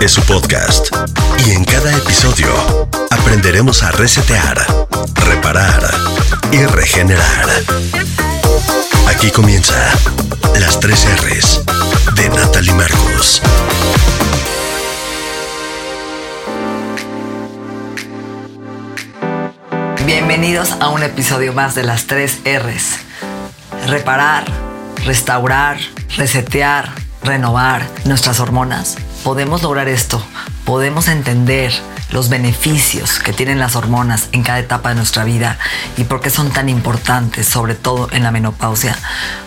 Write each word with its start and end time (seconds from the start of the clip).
es 0.00 0.12
su 0.12 0.22
podcast. 0.22 0.88
Y 1.46 1.52
en 1.52 1.64
cada 1.64 1.90
episodio 1.96 2.88
aprenderemos 3.10 3.82
a 3.82 3.90
resetear, 3.92 4.64
reparar 5.26 5.90
y 6.52 6.64
regenerar. 6.64 7.48
Aquí 9.08 9.30
comienza 9.30 9.74
las 10.58 10.78
tres 10.80 11.06
R's 11.22 11.60
de 12.14 12.28
Natalie 12.30 12.72
Marcus. 12.74 13.42
Bienvenidos 20.06 20.72
a 20.80 20.88
un 20.88 21.02
episodio 21.02 21.52
más 21.52 21.74
de 21.74 21.84
las 21.84 22.06
tres 22.06 22.38
R's. 22.44 22.98
Reparar, 23.86 24.44
restaurar, 25.04 25.78
resetear, 26.16 26.90
renovar 27.22 27.86
nuestras 28.04 28.40
hormonas. 28.40 28.96
Podemos 29.24 29.62
lograr 29.62 29.88
esto, 29.88 30.22
podemos 30.64 31.06
entender 31.08 31.72
los 32.10 32.30
beneficios 32.30 33.18
que 33.18 33.34
tienen 33.34 33.58
las 33.58 33.76
hormonas 33.76 34.28
en 34.32 34.42
cada 34.42 34.58
etapa 34.58 34.88
de 34.88 34.94
nuestra 34.94 35.24
vida 35.24 35.58
y 35.98 36.04
por 36.04 36.20
qué 36.20 36.30
son 36.30 36.50
tan 36.50 36.68
importantes, 36.68 37.46
sobre 37.46 37.74
todo 37.74 38.08
en 38.12 38.22
la 38.22 38.30
menopausia. 38.30 38.96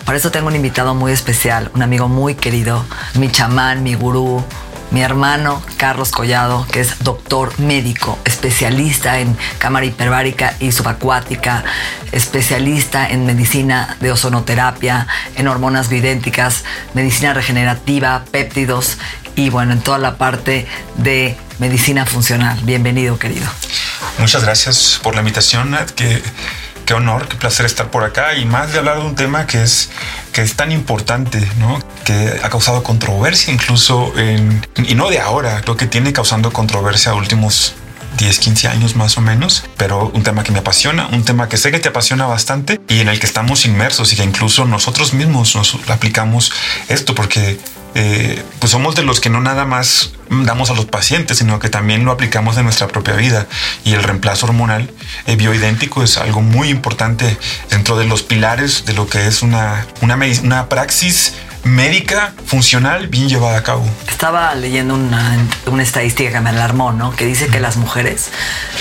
Para 0.04 0.16
eso 0.16 0.30
tengo 0.30 0.46
un 0.46 0.56
invitado 0.56 0.94
muy 0.94 1.10
especial, 1.10 1.70
un 1.74 1.82
amigo 1.82 2.08
muy 2.08 2.36
querido, 2.36 2.84
mi 3.14 3.30
chamán, 3.30 3.82
mi 3.82 3.94
gurú, 3.94 4.44
mi 4.92 5.02
hermano 5.02 5.60
Carlos 5.76 6.12
Collado, 6.12 6.66
que 6.70 6.80
es 6.80 7.00
doctor 7.00 7.58
médico, 7.58 8.16
especialista 8.24 9.18
en 9.18 9.36
cámara 9.58 9.86
hiperbárica 9.86 10.54
y 10.60 10.70
subacuática, 10.70 11.64
especialista 12.12 13.08
en 13.08 13.26
medicina 13.26 13.96
de 14.00 14.12
ozonoterapia, 14.12 15.08
en 15.34 15.48
hormonas 15.48 15.88
bioidénticas, 15.88 16.62
medicina 16.94 17.34
regenerativa, 17.34 18.24
péptidos 18.30 18.98
y 19.36 19.50
bueno, 19.50 19.72
en 19.72 19.80
toda 19.80 19.98
la 19.98 20.16
parte 20.16 20.66
de 20.96 21.36
medicina 21.58 22.06
funcional. 22.06 22.58
Bienvenido, 22.62 23.18
querido. 23.18 23.46
Muchas 24.18 24.44
gracias 24.44 25.00
por 25.02 25.14
la 25.14 25.20
invitación, 25.20 25.70
Nat. 25.70 25.90
Qué, 25.90 26.22
honor, 26.92 27.28
qué 27.28 27.36
placer 27.36 27.64
estar 27.64 27.90
por 27.90 28.04
acá 28.04 28.34
y 28.34 28.44
más 28.44 28.72
de 28.72 28.78
hablar 28.78 28.98
de 28.98 29.04
un 29.06 29.14
tema 29.14 29.46
que 29.46 29.62
es, 29.62 29.88
que 30.32 30.42
es 30.42 30.54
tan 30.54 30.70
importante, 30.70 31.40
¿no? 31.58 31.80
que 32.04 32.40
ha 32.42 32.50
causado 32.50 32.82
controversia 32.82 33.54
incluso, 33.54 34.12
en, 34.18 34.64
y 34.76 34.94
no 34.94 35.08
de 35.08 35.18
ahora, 35.18 35.62
creo 35.62 35.78
que 35.78 35.86
tiene 35.86 36.12
causando 36.12 36.52
controversia 36.52 37.14
últimos 37.14 37.74
10, 38.18 38.38
15 38.38 38.68
años 38.68 38.96
más 38.96 39.16
o 39.16 39.20
menos, 39.20 39.64
pero 39.76 40.10
un 40.14 40.22
tema 40.22 40.44
que 40.44 40.52
me 40.52 40.58
apasiona, 40.58 41.08
un 41.08 41.24
tema 41.24 41.48
que 41.48 41.56
sé 41.56 41.70
que 41.70 41.78
te 41.78 41.88
apasiona 41.88 42.26
bastante 42.26 42.80
y 42.88 43.00
en 43.00 43.08
el 43.08 43.18
que 43.18 43.26
estamos 43.26 43.64
inmersos 43.64 44.12
y 44.12 44.16
que 44.16 44.24
incluso 44.24 44.66
nosotros 44.66 45.14
mismos 45.14 45.56
nos 45.56 45.78
aplicamos 45.88 46.52
esto 46.88 47.14
porque 47.14 47.58
eh, 47.94 48.42
pues 48.58 48.72
somos 48.72 48.94
de 48.94 49.02
los 49.02 49.20
que 49.20 49.30
no 49.30 49.40
nada 49.40 49.64
más 49.64 50.12
damos 50.30 50.70
a 50.70 50.74
los 50.74 50.86
pacientes, 50.86 51.38
sino 51.38 51.58
que 51.58 51.68
también 51.68 52.04
lo 52.04 52.12
aplicamos 52.12 52.56
en 52.56 52.64
nuestra 52.64 52.88
propia 52.88 53.14
vida. 53.14 53.46
Y 53.84 53.92
el 53.92 54.02
reemplazo 54.02 54.46
hormonal 54.46 54.90
eh, 55.26 55.36
bioidéntico 55.36 56.02
es 56.02 56.18
algo 56.18 56.42
muy 56.42 56.68
importante 56.68 57.36
dentro 57.70 57.96
de 57.96 58.06
los 58.06 58.22
pilares 58.22 58.84
de 58.84 58.94
lo 58.94 59.06
que 59.06 59.26
es 59.26 59.42
una, 59.42 59.86
una, 60.00 60.18
una 60.42 60.68
praxis 60.68 61.34
médica 61.64 62.34
funcional 62.46 63.08
bien 63.08 63.28
llevada 63.28 63.58
a 63.58 63.62
cabo. 63.62 63.88
Estaba 64.08 64.54
leyendo 64.54 64.94
una, 64.94 65.38
una 65.66 65.82
estadística 65.82 66.30
que 66.30 66.40
me 66.40 66.50
alarmó, 66.50 66.92
¿no? 66.92 67.14
Que 67.14 67.24
dice 67.24 67.48
que 67.48 67.60
las 67.60 67.76
mujeres 67.76 68.28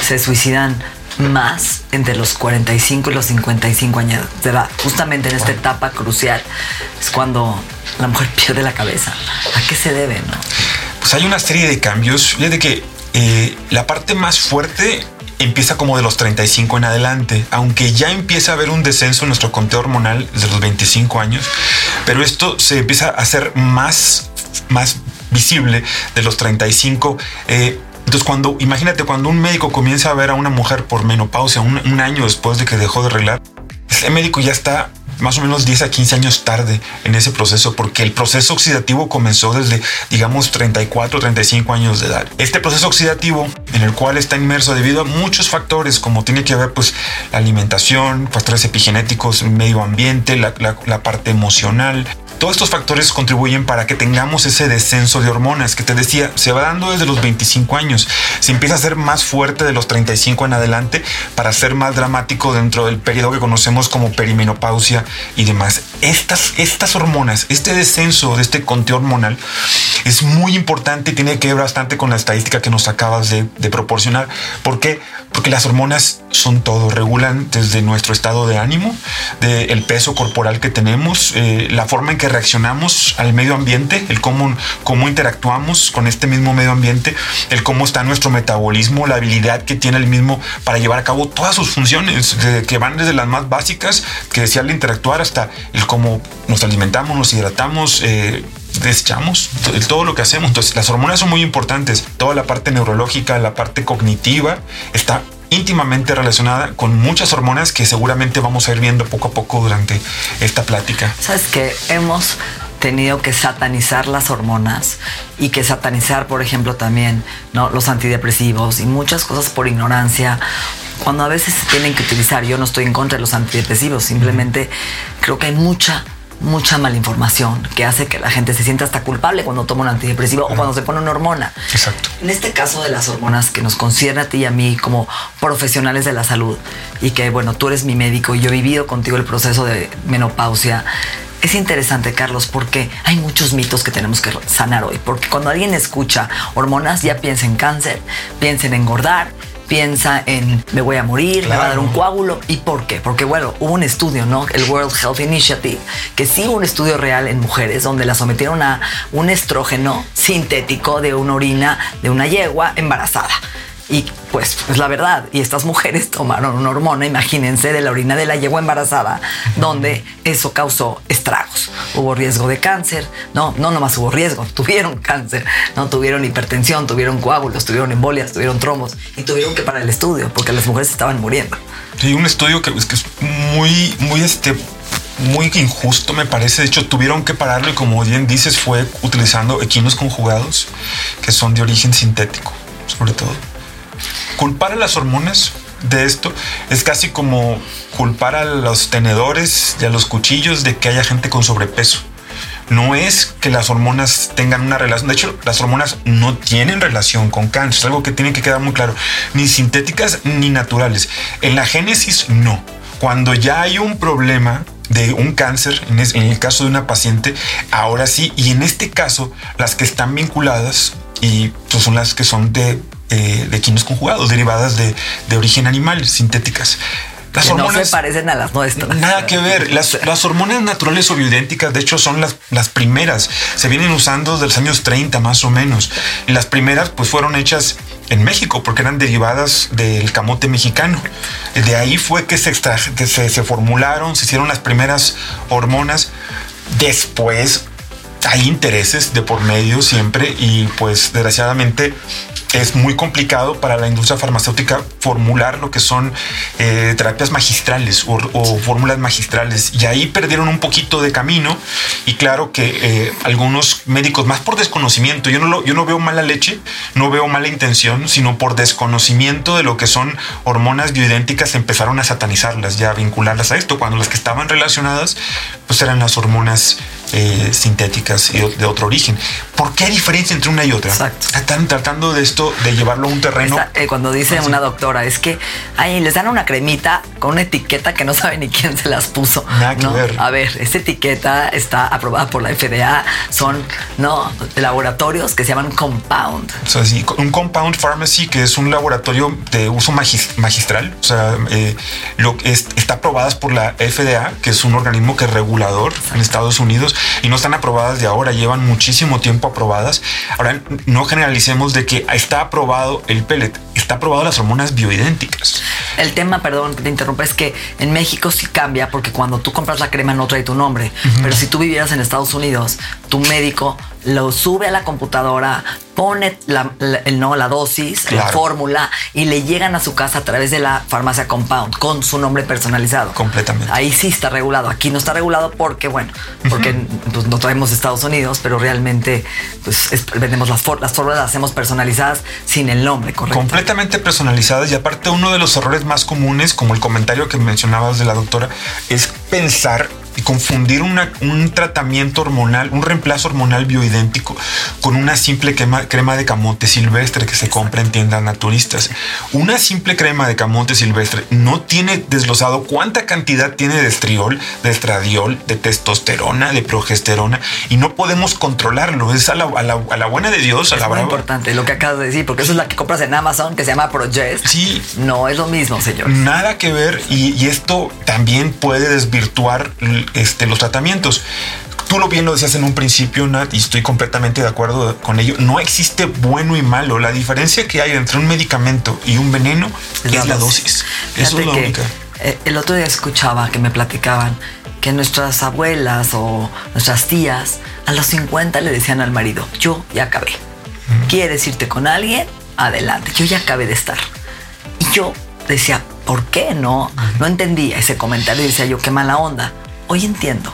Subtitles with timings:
[0.02, 0.76] se suicidan
[1.20, 4.70] más entre los 45 y los 55 años de edad.
[4.84, 6.42] Justamente en esta etapa crucial
[7.00, 7.60] es cuando
[8.00, 9.14] la mujer pierde la cabeza.
[9.56, 10.34] ¿A qué se debe, no?
[11.00, 12.36] Pues hay una serie de cambios.
[12.36, 15.06] Fíjate que eh, la parte más fuerte
[15.40, 19.30] empieza como de los 35 en adelante, aunque ya empieza a haber un descenso en
[19.30, 21.46] nuestro conteo hormonal desde los 25 años,
[22.06, 24.30] pero esto se empieza a hacer más,
[24.70, 24.98] más
[25.32, 25.84] visible
[26.16, 27.18] de los 35.
[27.48, 31.62] Eh, entonces, cuando, imagínate, cuando un médico comienza a ver a una mujer por menopausia
[31.62, 33.42] un, año después de que dejó de arreglar,
[33.90, 37.76] ese médico ya está más o menos 10 a 15 años tarde en ese proceso,
[37.76, 42.28] porque el proceso oxidativo comenzó desde, digamos, 34 o 35 años de edad.
[42.38, 46.56] Este proceso oxidativo, en el cual está inmerso debido a muchos factores, como tiene que
[46.56, 46.94] ver, pues,
[47.32, 52.06] la alimentación, factores epigenéticos, medio ambiente, la parte emocional,
[52.44, 56.52] todos estos factores contribuyen para que tengamos ese descenso de hormonas que te decía, se
[56.52, 58.06] va dando desde los 25 años,
[58.42, 61.02] se empieza a ser más fuerte de los 35 en adelante
[61.36, 65.06] para ser más dramático dentro del periodo que conocemos como perimenopausia
[65.38, 65.84] y demás.
[66.02, 69.38] Estas, estas hormonas, este descenso de este conteo hormonal
[70.04, 73.46] es muy importante y tiene que ver bastante con la estadística que nos acabas de,
[73.58, 74.28] de proporcionar.
[74.64, 75.00] ¿Por qué?
[75.32, 78.96] Porque las hormonas son todo, regulan desde nuestro estado de ánimo,
[79.40, 84.06] del el peso corporal que tenemos, eh, la forma en que reaccionamos al medio ambiente,
[84.10, 87.16] el cómo, cómo interactuamos con este mismo medio ambiente,
[87.50, 91.28] el cómo está nuestro metabolismo, la habilidad que tiene el mismo para llevar a cabo
[91.28, 95.50] todas sus funciones, de, que van desde las más básicas, que decía al interactuar, hasta
[95.74, 98.44] el cómo nos alimentamos, nos hidratamos, eh,
[98.82, 99.50] desechamos
[99.88, 100.50] todo lo que hacemos.
[100.50, 102.06] Entonces, las hormonas son muy importantes.
[102.18, 104.60] Toda la parte neurológica, la parte cognitiva
[104.94, 105.22] está
[105.54, 110.02] íntimamente relacionada con muchas hormonas que seguramente vamos a ir viendo poco a poco durante
[110.40, 111.14] esta plática.
[111.20, 112.38] Sabes que hemos
[112.80, 114.98] tenido que satanizar las hormonas
[115.40, 117.24] y que satanizar, por ejemplo, también
[117.54, 117.70] ¿no?
[117.70, 120.40] los antidepresivos y muchas cosas por ignorancia.
[121.04, 124.04] Cuando a veces se tienen que utilizar, yo no estoy en contra de los antidepresivos,
[124.04, 124.70] simplemente
[125.22, 126.04] creo que hay mucha
[126.44, 130.46] mucha malinformación que hace que la gente se sienta hasta culpable cuando toma un antidepresivo
[130.46, 131.54] o cuando se pone una hormona.
[131.72, 132.10] Exacto.
[132.22, 135.08] En este caso de las hormonas que nos concierne a ti y a mí como
[135.40, 136.58] profesionales de la salud
[137.02, 139.90] y que, bueno, tú eres mi médico y yo he vivido contigo el proceso de
[140.06, 140.86] menopausia.
[141.42, 145.00] Es interesante, Carlos, porque hay muchos mitos que tenemos que sanar hoy.
[145.04, 148.02] Porque cuando alguien escucha hormonas, ya piensa en cáncer,
[148.40, 149.28] piensa en engordar,
[149.74, 152.40] piensa en me voy a morir, me va a dar un coágulo.
[152.48, 153.00] ¿Y por qué?
[153.00, 154.46] Porque, bueno, hubo un estudio, ¿no?
[154.54, 155.80] El World Health Initiative,
[156.16, 158.82] que sí hubo un estudio real en mujeres donde la sometieron a
[159.14, 163.32] un estrógeno sintético de una orina de una yegua embarazada.
[163.90, 165.26] Y pues es la verdad.
[165.32, 169.22] Y estas mujeres tomaron una hormona, imagínense, de la orina de la yegua embarazada,
[169.58, 171.70] donde eso causó estragos.
[171.96, 173.06] Hubo riesgo de cáncer.
[173.34, 175.46] No, no nomás hubo riesgo, tuvieron cáncer,
[175.76, 180.30] no tuvieron hipertensión, tuvieron coágulos, tuvieron embolias, tuvieron tromos y tuvieron que parar el estudio
[180.34, 181.58] porque las mujeres estaban muriendo.
[182.00, 183.06] Sí, un estudio que, que es
[183.56, 184.56] muy, muy este
[185.32, 186.64] muy injusto me parece.
[186.64, 190.68] De hecho, tuvieron que pararlo y como bien dices, fue utilizando equinos conjugados
[191.22, 192.52] que son de origen sintético,
[192.88, 193.30] sobre todo
[194.34, 195.54] culpar a las hormonas
[195.84, 196.34] de esto
[196.70, 197.60] es casi como
[197.98, 202.00] culpar a los tenedores y a los cuchillos de que haya gente con sobrepeso.
[202.70, 205.08] No es que las hormonas tengan una relación.
[205.08, 207.80] De hecho, las hormonas no tienen relación con cáncer.
[207.80, 208.96] Es algo que tiene que quedar muy claro.
[209.34, 211.10] Ni sintéticas ni naturales.
[211.42, 212.64] En la génesis, no.
[213.00, 217.36] Cuando ya hay un problema de un cáncer, en, el caso de una paciente,
[217.70, 218.32] ahora sí.
[218.38, 222.80] Y en este caso, las que están vinculadas y pues, son las que son de
[223.14, 224.96] eh, de quinos conjugados, derivadas de,
[225.30, 226.80] de origen animal, sintéticas.
[227.34, 228.96] Las hormonas no se parecen a las nuestras.
[228.98, 229.72] Nada que ver.
[229.72, 233.30] Las, las, hormonas naturales o bioidénticas, de hecho, son las, las primeras.
[233.56, 235.92] Se vienen usando desde los años 30 más o menos.
[236.28, 237.78] Las primeras pues fueron hechas
[238.10, 241.02] en México porque eran derivadas del camote mexicano.
[241.54, 242.52] De ahí fue que se,
[242.96, 245.16] que se, se formularon, se hicieron las primeras
[245.50, 246.12] hormonas.
[246.80, 247.66] Después
[248.26, 251.94] hay intereses de por medio siempre y pues desgraciadamente
[252.54, 256.14] es muy complicado para la industria farmacéutica formular lo que son
[256.60, 258.20] eh, terapias magistrales o,
[258.60, 259.72] fórmulas magistrales.
[259.74, 261.58] Y ahí perdieron un poquito de camino.
[262.06, 266.22] Y claro que eh, algunos médicos, más por desconocimiento, yo no, yo no veo mala
[266.22, 266.60] leche,
[266.94, 272.04] no veo mala intención, sino por desconocimiento de lo que son hormonas bioidénticas, empezaron a
[272.04, 275.18] satanizarlas, ya vincularlas a esto, cuando las que estaban relacionadas,
[275.66, 276.78] pues eran las hormonas
[277.14, 279.18] eh, sintéticas y de otro origen.
[279.56, 280.92] ¿Por qué hay diferencia entre una y otra?
[280.92, 281.28] Exacto.
[281.38, 283.58] Están tratando de esto de llevarlo a un terreno.
[283.76, 285.38] Eh, cuando dice una doctora, es que
[285.78, 289.46] les dan una cremita con una etiqueta que no sabe ni quién se las puso.
[289.48, 290.16] Nada que ver.
[290.18, 293.64] A ver, esta etiqueta está aprobada por la FDA, son
[293.98, 296.52] no laboratorios que se llaman compound.
[296.66, 301.38] O sea, sí, un compound pharmacy que es un laboratorio de uso magistral, o sea,
[301.52, 301.76] eh,
[302.18, 306.22] lo, es, está aprobadas por la FDA, que es un organismo que es regulador en
[306.22, 310.02] Estados Unidos y no están aprobadas de ahora, llevan muchísimo tiempo aprobadas.
[310.38, 315.62] Ahora, no generalicemos de que está aprobado el pellet, está aprobado las hormonas bioidénticas.
[315.98, 319.52] El tema, perdón que te interrumpa, es que en México sí cambia porque cuando tú
[319.52, 323.20] compras la crema no trae tu nombre, pero si tú vivieras en Estados Unidos, tu
[323.20, 325.64] médico lo sube a la computadora,
[325.96, 326.72] pone la,
[327.14, 330.84] no, la dosis, la fórmula y le llegan a su casa a través de la
[330.88, 333.14] farmacia Compound con su nombre personalizado.
[333.14, 333.72] Completamente.
[333.72, 334.70] Ahí sí está regulado.
[334.70, 336.12] Aquí no está regulado porque, bueno,
[336.50, 336.74] porque
[337.14, 339.24] pues, no traemos Estados Unidos, pero realmente
[339.64, 343.40] pues, vendemos las, las fórmulas, las hacemos personalizadas sin el nombre, correcto.
[343.40, 348.00] Completamente personalizadas y aparte uno de los errores más comunes, como el comentario que mencionabas
[348.00, 348.50] de la doctora,
[348.90, 354.36] es pensar y confundir un tratamiento hormonal, un reemplazo hormonal bioidéntico
[354.80, 358.92] con una simple crema, crema, de camote silvestre que se compra en tiendas naturistas.
[359.32, 364.70] Una simple crema de camote silvestre no tiene desglosado cuánta cantidad tiene de estriol, de
[364.70, 369.14] estradiol, de testosterona, de progesterona y no podemos controlarlo.
[369.16, 369.46] Es a la,
[370.06, 372.52] buena de Dios, a la Es muy importante lo que acabas de decir, porque eso
[372.52, 374.46] es la que compras en Amazon que se llama Progest.
[374.46, 374.80] Sí.
[374.98, 376.10] No es lo mismo, señor.
[376.10, 379.23] Nada que ver y, y esto también puede desvirtuar
[380.14, 381.24] este, los tratamientos.
[381.88, 385.20] Tú lo bien lo decías en un principio, Nat, y estoy completamente de acuerdo con
[385.20, 385.36] ello.
[385.40, 386.98] No existe bueno y malo.
[386.98, 389.70] La diferencia que hay entre un medicamento y un veneno
[390.04, 390.86] es, la, dosis.
[391.18, 391.82] Eso es la única.
[392.20, 394.36] Eh, el otro día escuchaba que me platicaban
[394.82, 400.04] que nuestras abuelas o nuestras tías a los 50 le decían al marido, yo ya
[400.04, 400.32] acabé.
[401.10, 402.28] ¿Quieres irte con alguien?
[402.58, 403.98] Adelante, yo ya acabé de estar.
[404.80, 405.14] Y yo
[405.48, 406.92] decía, ¿por qué no?
[407.20, 409.52] No entendía ese comentario y decía yo, qué mala onda
[409.88, 410.52] hoy entiendo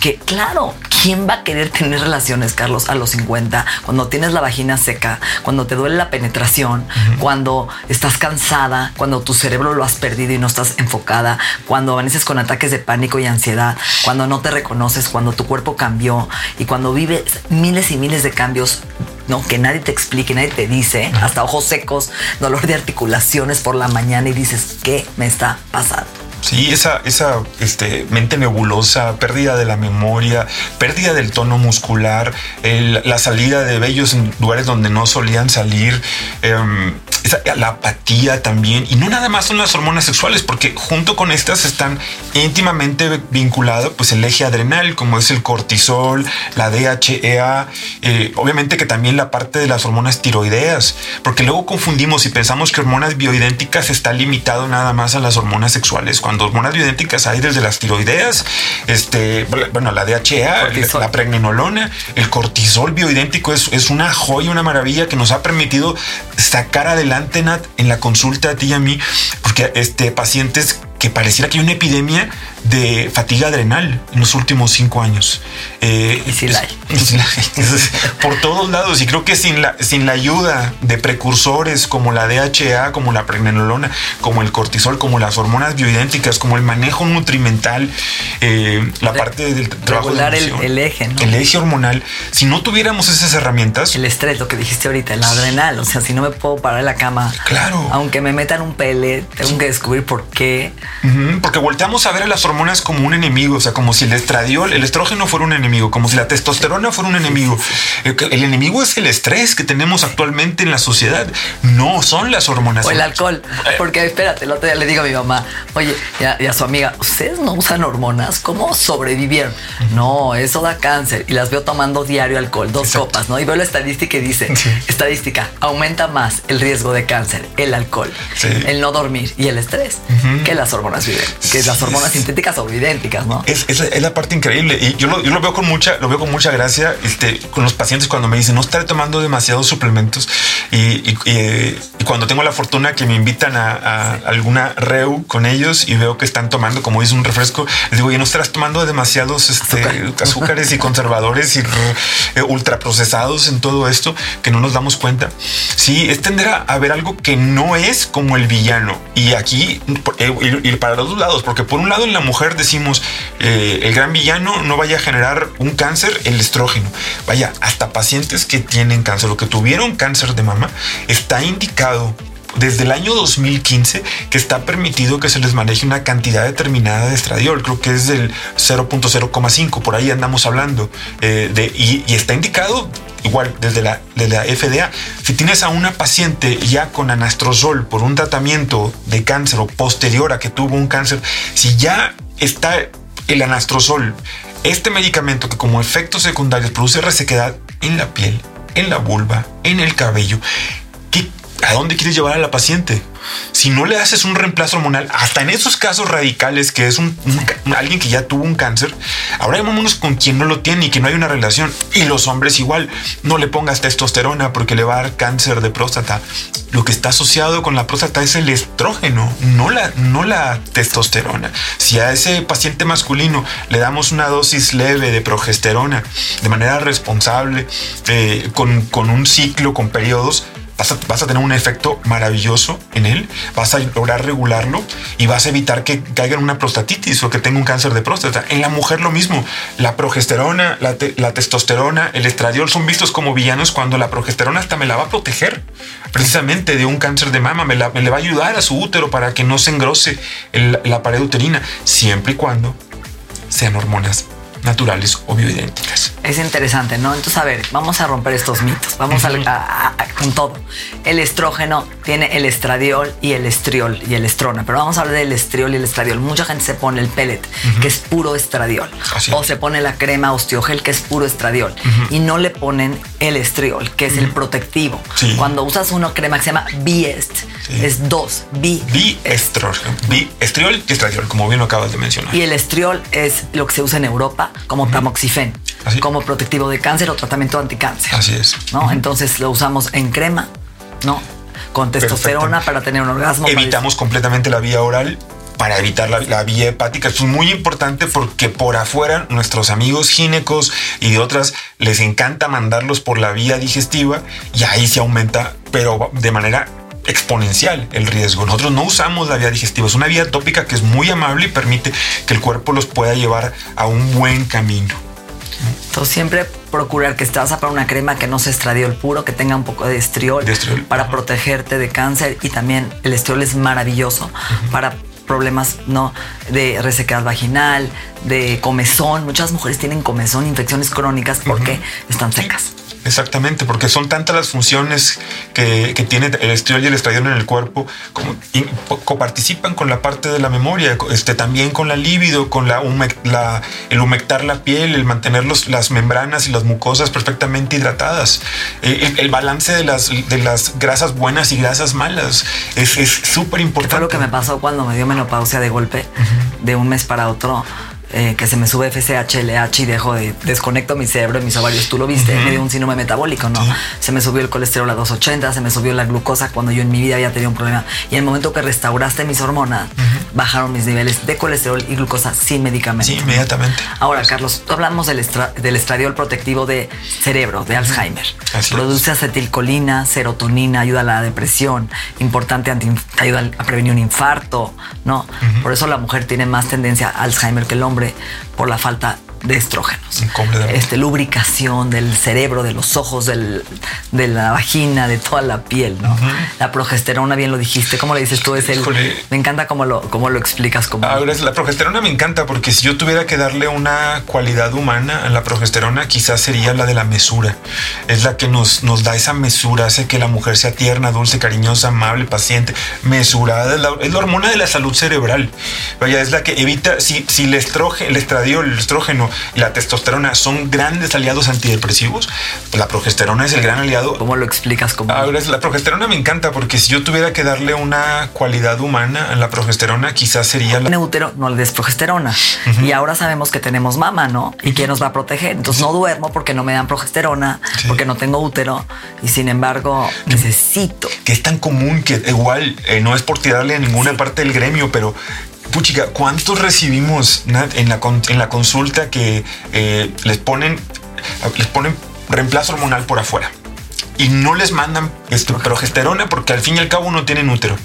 [0.00, 0.74] que, claro,
[1.04, 3.66] ¿quién va a querer tener relaciones, Carlos, a los 50?
[3.84, 6.86] Cuando tienes la vagina seca, cuando te duele la penetración,
[7.18, 12.24] cuando estás cansada, cuando tu cerebro lo has perdido y no estás enfocada, cuando amaneces
[12.24, 16.26] con ataques de pánico y ansiedad, cuando no te reconoces, cuando tu cuerpo cambió
[16.58, 18.80] y cuando vives miles y miles de cambios
[19.28, 23.74] no, que nadie te explique, nadie te dice, hasta ojos secos, dolor de articulaciones por
[23.74, 26.23] la mañana y dices, ¿qué me está pasando?
[26.44, 30.46] Sí, esa, esa este, mente nebulosa, pérdida de la memoria,
[30.78, 32.32] pérdida del tono muscular,
[32.62, 36.02] el- la salida de vellos en lugares donde no solían salir,
[36.42, 38.86] em, esa- la apatía también.
[38.90, 41.98] Y no nada más son las hormonas sexuales, porque junto con estas están
[42.34, 47.68] íntimamente vinculados pues, el eje adrenal, como es el cortisol, la DHEA,
[48.02, 52.70] eh, obviamente que también la parte de las hormonas tiroideas, porque luego confundimos y pensamos
[52.70, 57.60] que hormonas bioidénticas está limitado nada más a las hormonas sexuales, hormonas bioidénticas hay desde
[57.60, 58.44] las tiroideas,
[58.86, 61.00] este, bueno, la DHEA, Cortisol.
[61.00, 65.94] la pregnenolona, el cortisol bioidéntico es, es una joya, una maravilla que nos ha permitido
[66.36, 68.98] sacar adelante, Nat, en la consulta a ti y a mí,
[69.42, 72.30] porque este, pacientes que pareciera que hay una epidemia
[72.64, 75.42] de fatiga adrenal en los últimos cinco años.
[75.82, 76.68] Eh, Y sí la hay.
[78.22, 79.02] por todos lados.
[79.02, 83.26] Y creo que sin la, sin la ayuda de precursores como la DHA, como la
[83.26, 83.90] pregnenolona,
[84.22, 87.90] como el cortisol, como las hormonas bioidénticas, como el manejo nutrimental,
[88.40, 91.20] eh, la Re- parte del trabajo de regular el- nutrición, el eje, ¿no?
[91.22, 92.02] El eje hormonal.
[92.30, 95.78] Si no tuviéramos esas herramientas, El estrés, lo que dijiste ahorita, el adrenal.
[95.80, 97.88] O sea, si no me puedo parar en la cama, Claro.
[97.92, 100.72] aunque me metan un pele, tengo que descubrir por qué.
[101.42, 104.12] Porque volteamos a ver a las hormonas como un enemigo, o sea, como si el
[104.12, 107.58] estradiol, el estrógeno fuera un enemigo, como si la testosterona fuera un enemigo.
[108.04, 111.26] El, enemigo es el estrés que tenemos actualmente en la sociedad,
[111.62, 112.86] no son las hormonas.
[112.86, 113.42] O el alcohol.
[113.78, 116.52] Porque espérate, el otro día le digo a mi mamá, oye, y a, y a
[116.52, 118.38] su amiga, ¿ustedes no usan hormonas?
[118.40, 119.52] ¿Cómo sobrevivieron?
[119.92, 121.24] No, eso da cáncer.
[121.28, 123.06] Y las veo tomando diario alcohol, dos Exacto.
[123.06, 123.38] copas, ¿no?
[123.38, 124.70] Y veo la estadística y dice, Sí.
[124.88, 128.48] estadística, aumenta más el riesgo de cáncer, el alcohol, Sí.
[128.66, 129.98] el no dormir y el estrés
[130.44, 132.18] que las hormonas que las Sí, hormonas sí.
[132.18, 133.42] sintéticas o idénticas, ¿no?
[133.46, 135.96] Es, es la- es la parte increíble y yo lo, yo lo veo con mucha
[136.00, 139.22] lo veo con mucha gracia este, con los pacientes cuando me dicen no estaré tomando
[139.22, 140.28] demasiados suplementos
[140.70, 145.24] y, y- y- y cuando tengo la fortuna que me invitan a, a alguna reu
[145.26, 148.24] con ellos y veo que están tomando como dice un refresco les digo y no
[148.24, 154.60] estarás tomando demasiados este, azúcares y conservadores y eh, ultraprocesados en todo esto que no
[154.60, 155.30] nos damos cuenta
[155.76, 158.98] sí es tender a, a ver algo que no es como el villano.
[159.14, 159.80] Y aquí
[160.18, 163.02] eh, ir, para los dos lados porque por un lado en la mujer decimos
[163.38, 166.90] eh, el gran villano no vaya a generar un cáncer el estrógeno.
[167.26, 170.70] Vaya hasta pacientes que tienen cáncer o que tuvieron cáncer de mama
[171.08, 172.14] está indicado
[172.56, 177.14] desde el año 2015 que está permitido que se les maneje una cantidad determinada de
[177.14, 182.34] estradiol, creo que es del 0.0,5, por ahí andamos hablando, eh, de, y, y está
[182.34, 182.90] indicado
[183.24, 184.90] igual desde la, de la FDA.
[185.22, 190.32] Si tienes a una paciente ya con anastrozol por un tratamiento de cáncer o posterior
[190.32, 191.20] a que tuvo un cáncer,
[191.54, 192.76] si ya está
[193.28, 194.14] el anastrozol,
[194.62, 198.40] este medicamento que como efectos secundarios produce resequedad en la piel,
[198.74, 200.83] en la vulva, en el cabello, ¿qué
[201.64, 203.02] ¿A dónde quieres llevar a la paciente?
[203.52, 207.00] Si no le haces un reemplazo hormonal, hasta en esos casos radicales que es
[207.74, 208.94] alguien que ya tuvo un cáncer,
[209.38, 211.72] ahora llamémonos con quien no lo tiene y que no hay una relación.
[211.94, 212.90] Y los hombres igual,
[213.22, 216.20] no le pongas testosterona porque le va a dar cáncer de próstata.
[216.70, 221.50] Lo que está asociado con la próstata es el estrógeno, no la, no la testosterona.
[221.78, 226.02] Si a ese paciente masculino le damos una dosis leve de progesterona
[226.42, 227.66] de manera responsable,
[228.08, 230.44] eh, con un ciclo, con periodos,
[230.76, 234.82] vas a, tener un efecto maravilloso en él, vas a lograr regularlo
[235.18, 238.02] y vas a evitar que caiga en una prostatitis o que tenga un cáncer de
[238.02, 238.44] próstata.
[238.48, 239.44] En la mujer lo mismo,
[239.78, 244.60] la progesterona, la, te- la testosterona, el estradiol son vistos como villanos cuando la progesterona
[244.60, 245.62] hasta me la va a proteger
[246.12, 249.34] precisamente de un cáncer de mama, me, le va a ayudar a su útero para
[249.34, 250.18] que no se engrose
[250.52, 252.74] la pared uterina, siempre y cuando
[253.48, 254.26] sean hormonas
[254.64, 256.12] naturales o bioidénticas.
[256.22, 257.14] Es interesante, ¿no?
[257.14, 258.96] Entonces, a ver, vamos a romper estos mitos.
[258.98, 260.54] Vamos a, a- a- con todo.
[261.04, 265.16] El estrógeno tiene el estradiol y el estriol y el estrona, pero vamos a hablar
[265.16, 266.18] del estriol y el estradiol.
[266.20, 267.40] Mucha gente se pone el pellet,
[267.80, 271.74] que es puro estradiol, Así o se pone la crema osteogel, que es puro estradiol,
[272.10, 275.00] y no le ponen el estriol, que es el protectivo.
[275.16, 275.34] Sí.
[275.36, 277.32] Cuando usas una crema que se llama Biest,
[277.66, 277.82] Sí.
[277.84, 278.82] es dos, bi.
[278.92, 282.34] Biestrógeno, biestriol y estradiol, como bien lo acabas de mencionar.
[282.34, 285.52] Y el estriol es lo que se usa en Europa como tamoxifen,
[285.84, 286.00] Así.
[286.00, 288.14] como protectivo de cáncer o tratamiento anticáncer.
[288.14, 288.56] Así es.
[288.72, 288.90] ¿no?
[288.90, 290.48] Entonces lo usamos en crema,
[291.04, 291.20] ¿no?
[291.72, 292.66] Con testosterona Perfecto.
[292.66, 293.48] para tener un orgasmo.
[293.48, 295.18] Evitamos completamente la vía oral
[295.58, 297.08] para evitar la, la vía hepática.
[297.08, 302.48] Esto es muy importante porque por afuera nuestros amigos ginecos y de otras les encanta
[302.48, 306.68] mandarlos por la vía digestiva y ahí se aumenta, pero de manera
[307.06, 308.46] exponencial el riesgo.
[308.46, 311.48] Nosotros no usamos la vía digestiva, es una vía tópica que es muy amable y
[311.48, 311.92] permite
[312.26, 314.94] que el cuerpo los pueda llevar a un buen camino.
[315.86, 319.32] Entonces siempre procurar que estás a para una crema que no se estradiol puro, que
[319.32, 321.12] tenga un poco de estriol, De estriol, para ajá.
[321.12, 324.30] protegerte de cáncer y también el estriol es maravilloso
[324.72, 324.96] para
[325.26, 326.12] problemas no
[326.50, 327.88] de resequedad vaginal,
[328.24, 329.24] de comezón.
[329.24, 332.72] Muchas mujeres tienen comezón, infecciones crónicas porque están secas.
[333.04, 335.18] Exactamente, porque son tantas las funciones
[335.52, 338.34] que, que tiene el estriol y el estradiol en el cuerpo, como
[339.04, 342.82] coparticipan con la parte de la memoria, este, también con la libido, con la,
[343.24, 348.40] la- el humectar la piel, el mantener los- las membranas y las mucosas perfectamente hidratadas,
[348.82, 352.44] el, el balance de las, de las grasas buenas y grasas malas
[352.76, 353.96] es es súper Que importante.
[353.96, 356.06] fue lo que me pasó cuando me dio menopausia de golpe,
[356.62, 357.64] de un mes para otro.
[358.12, 361.56] Eh, que se me sube FSH, LH y dejo de desconecto mi cerebro y mis
[361.56, 361.88] ovarios.
[361.88, 363.64] Tú lo viste, me dio un síndrome metabólico, ¿no?
[363.64, 363.70] Sí.
[364.00, 366.90] Se me subió el colesterol a 280, se me subió la glucosa cuando yo en
[366.90, 367.84] mi vida había tenido un problema.
[368.10, 369.88] Y en el momento que restauraste mis hormonas,
[370.34, 373.06] bajaron mis niveles de colesterol y glucosa sin medicamento.
[373.12, 373.82] Sí, inmediatamente.
[374.00, 376.88] Ahora, Carlos, hablamos del, estra- del estradiol protectivo de
[377.20, 378.24] cerebro, de Alzheimer.
[378.52, 382.72] Así Produce acetilcolina, serotonina, ayuda a la depresión, importante,
[383.18, 385.26] ayuda a prevenir un infarto, ¿no?
[385.62, 388.03] Por eso la mujer tiene más tendencia a Alzheimer que el hombre
[388.56, 390.22] por la falta de estrógenos.
[390.72, 393.62] Este, lubricación del cerebro, de los ojos, del-
[394.12, 396.16] de la vagina, de toda la piel, ¿no?
[396.58, 397.98] La progesterona, bien lo dijiste.
[397.98, 398.54] ¿Cómo le dices tú?
[398.54, 399.14] Es el, Híjole.
[399.30, 400.88] me encanta cómo lo, cómo lo explicas.
[400.88, 404.72] Como, Ahora, es- la progesterona me encanta porque si yo tuviera que darle una cualidad
[404.72, 407.56] humana a la progesterona, quizás sería la de la mesura.
[408.08, 411.38] Es la que nos, nos da esa mesura, hace que la mujer sea tierna, dulce,
[411.38, 413.74] cariñosa, amable, paciente, mesurada.
[413.74, 415.50] Es la, es la hormona de la salud cerebral.
[416.00, 419.72] Vaya, es la que evita, si, si el estrógeno, el estradiol, el estrógeno y la
[419.72, 422.28] testosterona son grandes aliados antidepresivos,
[422.70, 424.94] pues la progesterona es el gran aliado ¿Cómo lo explicas?
[424.94, 429.30] Como, Ahora, la progesterona me encanta porque si yo tuviera que darle una cualidad humana
[429.30, 430.88] a la progesterona, quizás sería la...
[430.88, 432.34] en útero no le des progesterona.
[432.82, 434.54] Y ahora sabemos que tenemos mama, ¿no?
[434.62, 435.52] ¿Y quién nos va a proteger?
[435.52, 437.88] Entonces no duermo porque no me dan progesterona, Sí.
[437.88, 438.84] porque no tengo útero.
[439.22, 441.08] Y sin embargo, necesito.
[441.24, 444.52] que es tan común que igual eh, no es por tirarle a ninguna parte del
[444.52, 445.14] gremio, pero
[445.74, 450.78] puchica, ¿cuántos recibimos en la, consulta que eh, les ponen
[451.58, 451.96] les ponen
[452.28, 453.50] reemplazo hormonal por afuera
[454.16, 455.10] y no les mandan
[455.64, 457.76] progesterona porque al fin y al cabo no tienen útero?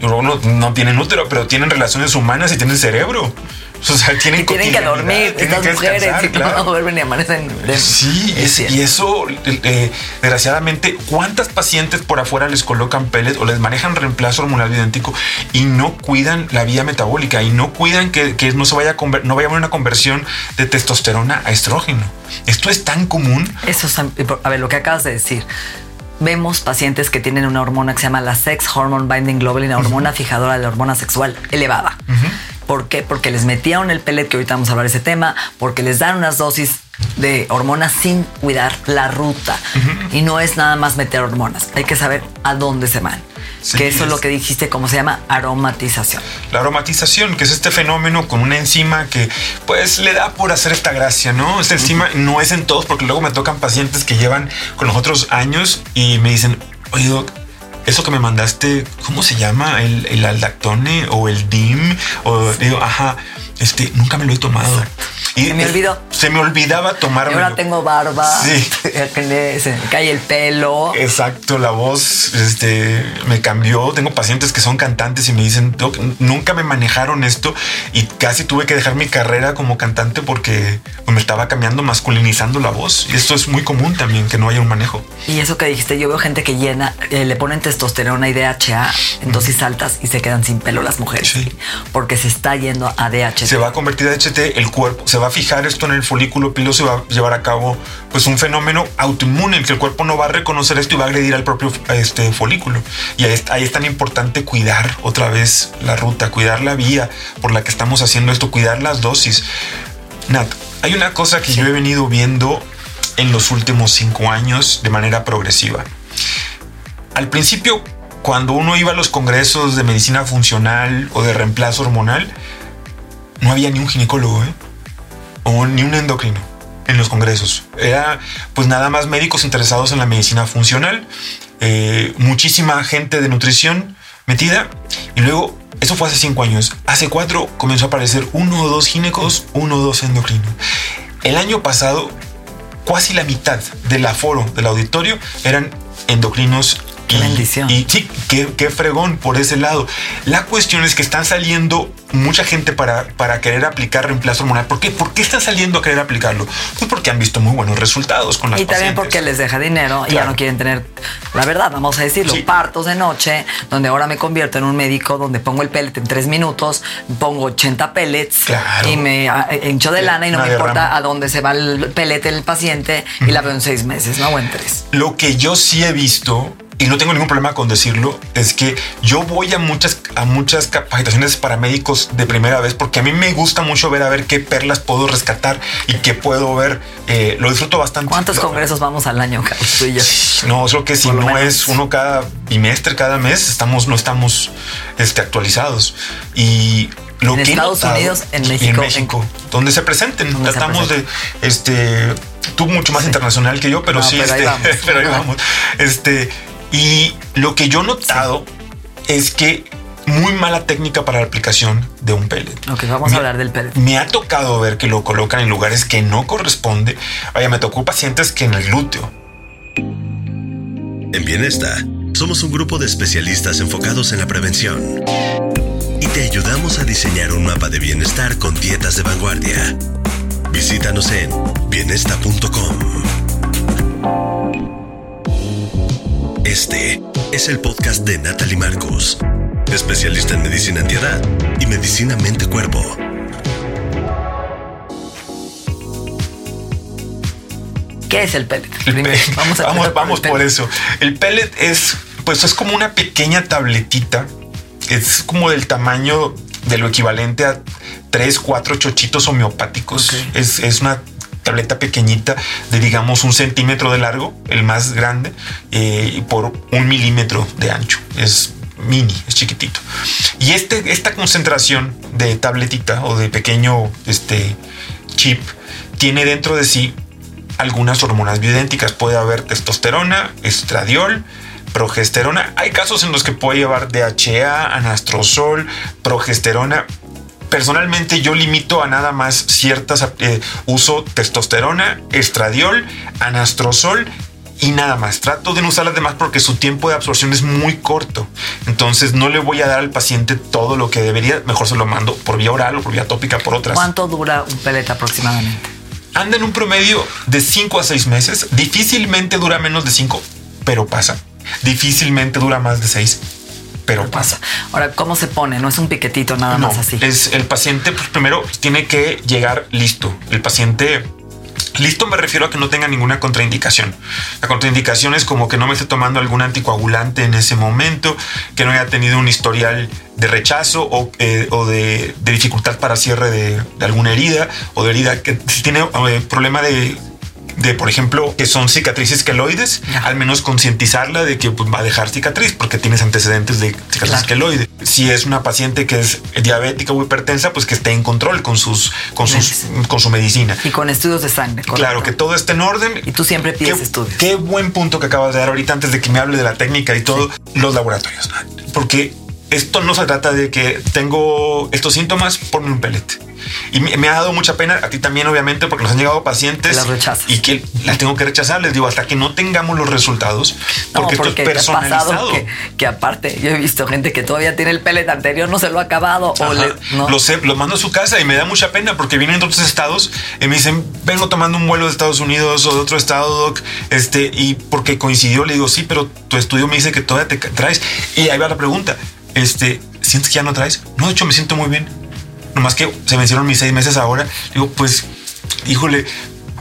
[0.00, 3.32] Y no, no tienen útero, pero tienen relaciones humanas y tienen cerebro.
[3.78, 6.56] O sea, tienen Y tienen que dormir tienen que mujeres descansar, y claro.
[6.58, 7.46] no duermen ni amanecen.
[7.66, 13.44] de- Sí, Es y eso, eh, desgraciadamente, ¿cuántas pacientes por afuera les colocan pellets o
[13.44, 15.12] les manejan reemplazo hormonal idéntico
[15.52, 18.96] y no cuidan la vía metabólica y no cuidan que, que no se vaya a
[18.96, 20.24] conver- no vaya a haber una conversión
[20.56, 22.02] de testosterona a estrógeno?
[22.46, 23.54] Esto es tan común.
[23.66, 25.44] Eso es, a ver, lo que acabas de decir.
[26.18, 29.78] Vemos pacientes que tienen una hormona que se llama la Sex Hormone Binding Globulin, la
[29.78, 31.98] hormona fijadora de la hormona sexual elevada.
[32.66, 33.02] ¿Por qué?
[33.02, 35.98] Porque les metieron el pellet, que ahorita vamos a hablar de ese tema, porque les
[35.98, 36.80] dan unas dosis
[37.16, 39.56] de hormonas sin cuidar la ruta.
[40.12, 43.20] Y no es nada más meter hormonas, hay que saber a dónde se van.
[43.66, 46.22] Sí, que eso es lo que dijiste, como se llama aromatización.
[46.52, 49.28] La aromatización, que es este fenómeno con una enzima que
[49.66, 51.60] pues le da por hacer esta gracia, ¿no?
[51.60, 55.26] Esta enzima no es en todos porque luego me tocan pacientes que llevan con nosotros
[55.30, 56.56] años y me dicen,
[56.92, 57.28] oye, doc,
[57.86, 59.82] eso que me mandaste, ¿cómo se llama?
[59.82, 61.96] ¿El, el aldactone o el DIM?
[62.22, 63.16] O digo, ajá,
[63.58, 64.82] este, nunca me lo he tomado.
[65.34, 65.98] Y Se me olvidó.
[66.10, 67.42] Se me olvidaba Y tomármelo.
[67.42, 68.68] ahora tengo barba, Sí.
[69.14, 70.92] se me cae el pelo.
[70.96, 73.92] Exacto, la voz este, me cambió.
[73.92, 77.54] Tengo pacientes que son cantantes y me dicen, "Doc, nunca me manejaron esto
[77.92, 82.60] y casi tuve que dejar mi carrera como cantante porque pues, me estaba cambiando, masculinizando
[82.60, 83.06] la voz.
[83.12, 85.04] Y esto es muy común también, que no haya un manejo.
[85.26, 88.90] Y eso que dijiste, yo veo gente que llena, eh, le ponen testosterona y DHA
[89.22, 91.28] en dosis altas y se quedan sin pelo las mujeres.
[91.28, 91.46] Sí.
[91.92, 93.10] Porque se está yendo a
[93.46, 96.02] Se va a convertir a HT, el cuerpo se va a fijar esto en el
[96.02, 97.76] folículo piloso y va a llevar a cabo
[98.10, 101.04] pues un fenómeno autoinmune en que el cuerpo no va a reconocer esto y va
[101.04, 102.82] a agredir al propio este, folículo.
[103.16, 107.08] Y ahí, ahí es tan importante cuidar otra vez la ruta, cuidar la vía
[107.40, 109.44] por la que estamos haciendo esto, cuidar las dosis.
[110.26, 112.60] Nat, hay una cosa que yo he venido viendo
[113.16, 115.84] en los últimos cinco años de manera progresiva.
[117.14, 117.80] Al principio,
[118.22, 122.28] cuando uno iba a los congresos de medicina funcional o de reemplazo hormonal,
[123.40, 124.52] no había ni un ginecólogo, ¿eh?
[125.44, 126.40] O ni un endocrino
[126.86, 127.64] en los congresos.
[127.78, 128.18] Era
[128.54, 131.06] pues nada más médicos interesados en la medicina funcional,
[131.60, 133.96] eh, muchísima gente de nutrición
[134.26, 134.68] metida
[135.14, 136.72] y luego Eso fue hace cinco años.
[136.86, 140.48] Hace cuatro comenzó a aparecer uno o dos ginecos, uno o dos endocrinos.
[141.22, 142.10] El año pasado,
[142.86, 145.70] casi la mitad del aforo del auditorio eran
[146.08, 147.70] endocrinos Qué bendición.
[147.70, 149.86] Y sí, qué, qué, fregón por ese lado.
[150.24, 154.66] La cuestión es que están saliendo mucha gente para, para querer aplicar reemplazo hormonal.
[154.66, 154.90] ¿Por qué?
[154.90, 156.46] ¿Por qué están saliendo a querer aplicarlo?
[156.78, 160.06] Pues porque han visto muy buenos resultados con las Y también porque les deja dinero
[160.08, 160.84] y ya no quieren tener,
[161.34, 162.42] la verdad, vamos a decirlo, Sí.
[162.42, 166.04] partos de noche, donde ahora me convierto en un médico donde pongo el pellet en
[166.04, 166.82] tres minutos,
[167.18, 168.88] pongo 80 pellets Claro.
[168.88, 171.52] y me ah, hincho de lana y no Una me importa a dónde se va
[171.52, 174.28] el pellet del paciente y la veo en seis meses, ¿no?
[174.28, 174.86] O en tres.
[174.92, 178.76] Lo que yo sí he visto y no tengo ningún problema con decirlo es que
[179.02, 183.12] yo voy a muchas a muchas capacitaciones para médicos de primera vez porque a mí
[183.12, 186.80] me gusta mucho ver a ver qué perlas puedo rescatar y qué puedo ver.
[187.08, 188.10] Eh, lo disfruto bastante.
[188.10, 190.44] ¿Cuántos congresos vamos al año, Carlos?
[190.46, 191.42] No, creo que si Por no menos.
[191.42, 194.50] es uno cada bimestre, cada mes, estamos, no estamos
[194.98, 195.94] este, actualizados.
[196.34, 200.32] Y lo En que Estados notado- Unidos, en México, México, donde se presenten.
[200.32, 201.04] Donde se Tratamos de,
[201.42, 202.14] este,
[202.56, 204.68] tú mucho más internacional que yo, pero No, sí, pero ahí este, vamos.
[204.84, 205.36] pero ahí vamos.
[205.78, 206.28] Este,
[206.72, 208.44] y lo que yo he notado
[209.08, 209.64] es que
[210.06, 212.54] muy mala técnica para la aplicación de un pellet.
[212.70, 213.74] Ok, vamos a Me- hablar del pellet.
[213.74, 216.96] Me ha tocado ver que lo colocan en lugares que no corresponde.
[217.34, 219.10] Vaya, me tocó pacientes que en el glúteo.
[219.76, 221.76] En Bienesta,
[222.14, 225.02] somos un grupo de especialistas enfocados en la prevención
[226.00, 229.76] y te ayudamos a diseñar un mapa de bienestar con dietas de vanguardia.
[230.52, 231.30] Visítanos en
[231.68, 233.25] bienesta.com.
[236.56, 239.18] Este es el podcast de Natalie Marcos,
[239.70, 241.20] especialista en medicina antiedad
[241.60, 242.80] y medicina mente-cuerpo.
[248.08, 248.70] ¿Qué es el pellet?
[248.86, 250.66] El vamos a vamos, por eso.
[251.00, 254.26] El pellet es, pues es como una pequeña tabletita.
[254.88, 256.34] Es como del tamaño
[256.68, 257.60] de lo equivalente a
[258.08, 260.16] tres, cuatro chochitos homeopáticos.
[260.32, 261.02] Es, es una
[261.46, 262.34] tableta pequeñita
[262.72, 265.32] de digamos un centímetro de largo, el más grande,
[265.70, 268.00] eh, por un milímetro de ancho.
[268.18, 268.52] Es
[268.88, 269.78] mini, es chiquitito.
[270.40, 274.56] Y este, esta concentración de tabletita o de pequeño este,
[275.14, 275.40] chip
[275.98, 276.94] tiene dentro de sí
[277.58, 278.92] algunas hormonas bioidénticas.
[278.92, 281.24] Puede haber testosterona, estradiol,
[281.72, 282.52] progesterona.
[282.56, 285.68] Hay casos en los que puede llevar DHA, anastrozol,
[286.02, 286.86] progesterona.
[287.50, 292.84] Personalmente yo limito a nada más ciertas eh, uso testosterona, estradiol,
[293.20, 294.06] anastrozol
[294.60, 295.20] y nada más.
[295.20, 298.26] Trato de no usar las demás porque su tiempo de absorción es muy corto.
[298.66, 301.42] Entonces no le voy a dar al paciente todo lo que debería.
[301.46, 304.44] Mejor se lo mando por vía oral o por vía tópica por otras ¿Cuánto dura
[304.48, 305.76] un pellet aproximadamente?
[306.16, 308.48] anda en un promedio de 5 a 6 meses.
[308.52, 310.22] Difícilmente dura menos de 5,
[310.64, 311.18] pero pasa.
[311.62, 313.20] Difícilmente dura más de 6,
[313.86, 314.38] pero pasa.
[314.72, 315.58] Ahora, ¿cómo se pone?
[315.58, 316.98] No es un piquetito nada No, más así.
[317.00, 320.14] es el paciente pues, primero tiene que llegar listo.
[320.30, 321.04] El paciente
[321.78, 323.94] listo me refiero a que no tenga ninguna contraindicación.
[324.40, 328.16] La contraindicación es como que no me esté tomando algún anticoagulante en ese momento,
[328.54, 332.96] que no haya tenido un historial de rechazo o, eh, o de, de dificultad para
[332.96, 336.96] cierre de, de alguna herida o de herida que si tiene eh, problema de
[337.56, 341.82] de, por ejemplo, que son cicatrices queloides, al menos concientizarla de que pues, va a
[341.82, 344.50] dejar cicatriz porque tienes antecedentes de cicatrices Claro.
[344.82, 348.56] Si es una paciente que es diabética o hipertensa, pues que esté en control con
[348.56, 350.56] sus, con sus, con su medicina.
[350.64, 351.74] Y con estudios de sangre, correcto.
[351.76, 353.00] Claro, que todo esté en orden.
[353.04, 354.18] Y tú siempre pides qué, estudios.
[354.18, 356.54] Qué buen punto que acabas de dar ahorita antes de que me hable de la
[356.54, 358.30] técnica y todo, los laboratorios.
[358.72, 359.14] Porque
[359.50, 363.20] esto no se trata de que tengo estos síntomas, ponme un pellet.
[363.72, 366.24] Y me, me ha dado mucha pena, a ti también obviamente, porque nos han llegado
[366.24, 368.60] pacientes las y que las tengo que rechazar.
[368.60, 370.56] Les digo, hasta que no tengamos los resultados,
[370.94, 372.32] No, porque, porque, esto es personalizado.
[372.32, 375.70] que, que aparte yo he visto gente que todavía tiene el pellet anterior, no se
[375.70, 376.34] lo ha acabado.
[376.38, 377.08] O le, ¿no?
[377.08, 379.46] Lo sé, lo mando a su casa y me da mucha pena porque vienen de
[379.46, 382.96] otros estados y me dicen, vengo tomando un vuelo de Estados Unidos o de otro
[382.96, 387.00] estado, doc, este, y porque coincidió, le digo, sí, pero tu estudio me dice que
[387.00, 387.80] todavía te traes.
[388.16, 388.96] Y ahí va la pregunta,
[389.36, 390.82] este, ¿sientes que ya no traes?
[390.96, 391.86] No, de hecho me siento muy bien.
[392.54, 394.26] Nomás que se vencieron mis seis meses ahora.
[394.54, 395.04] Digo, pues,
[395.66, 396.06] híjole,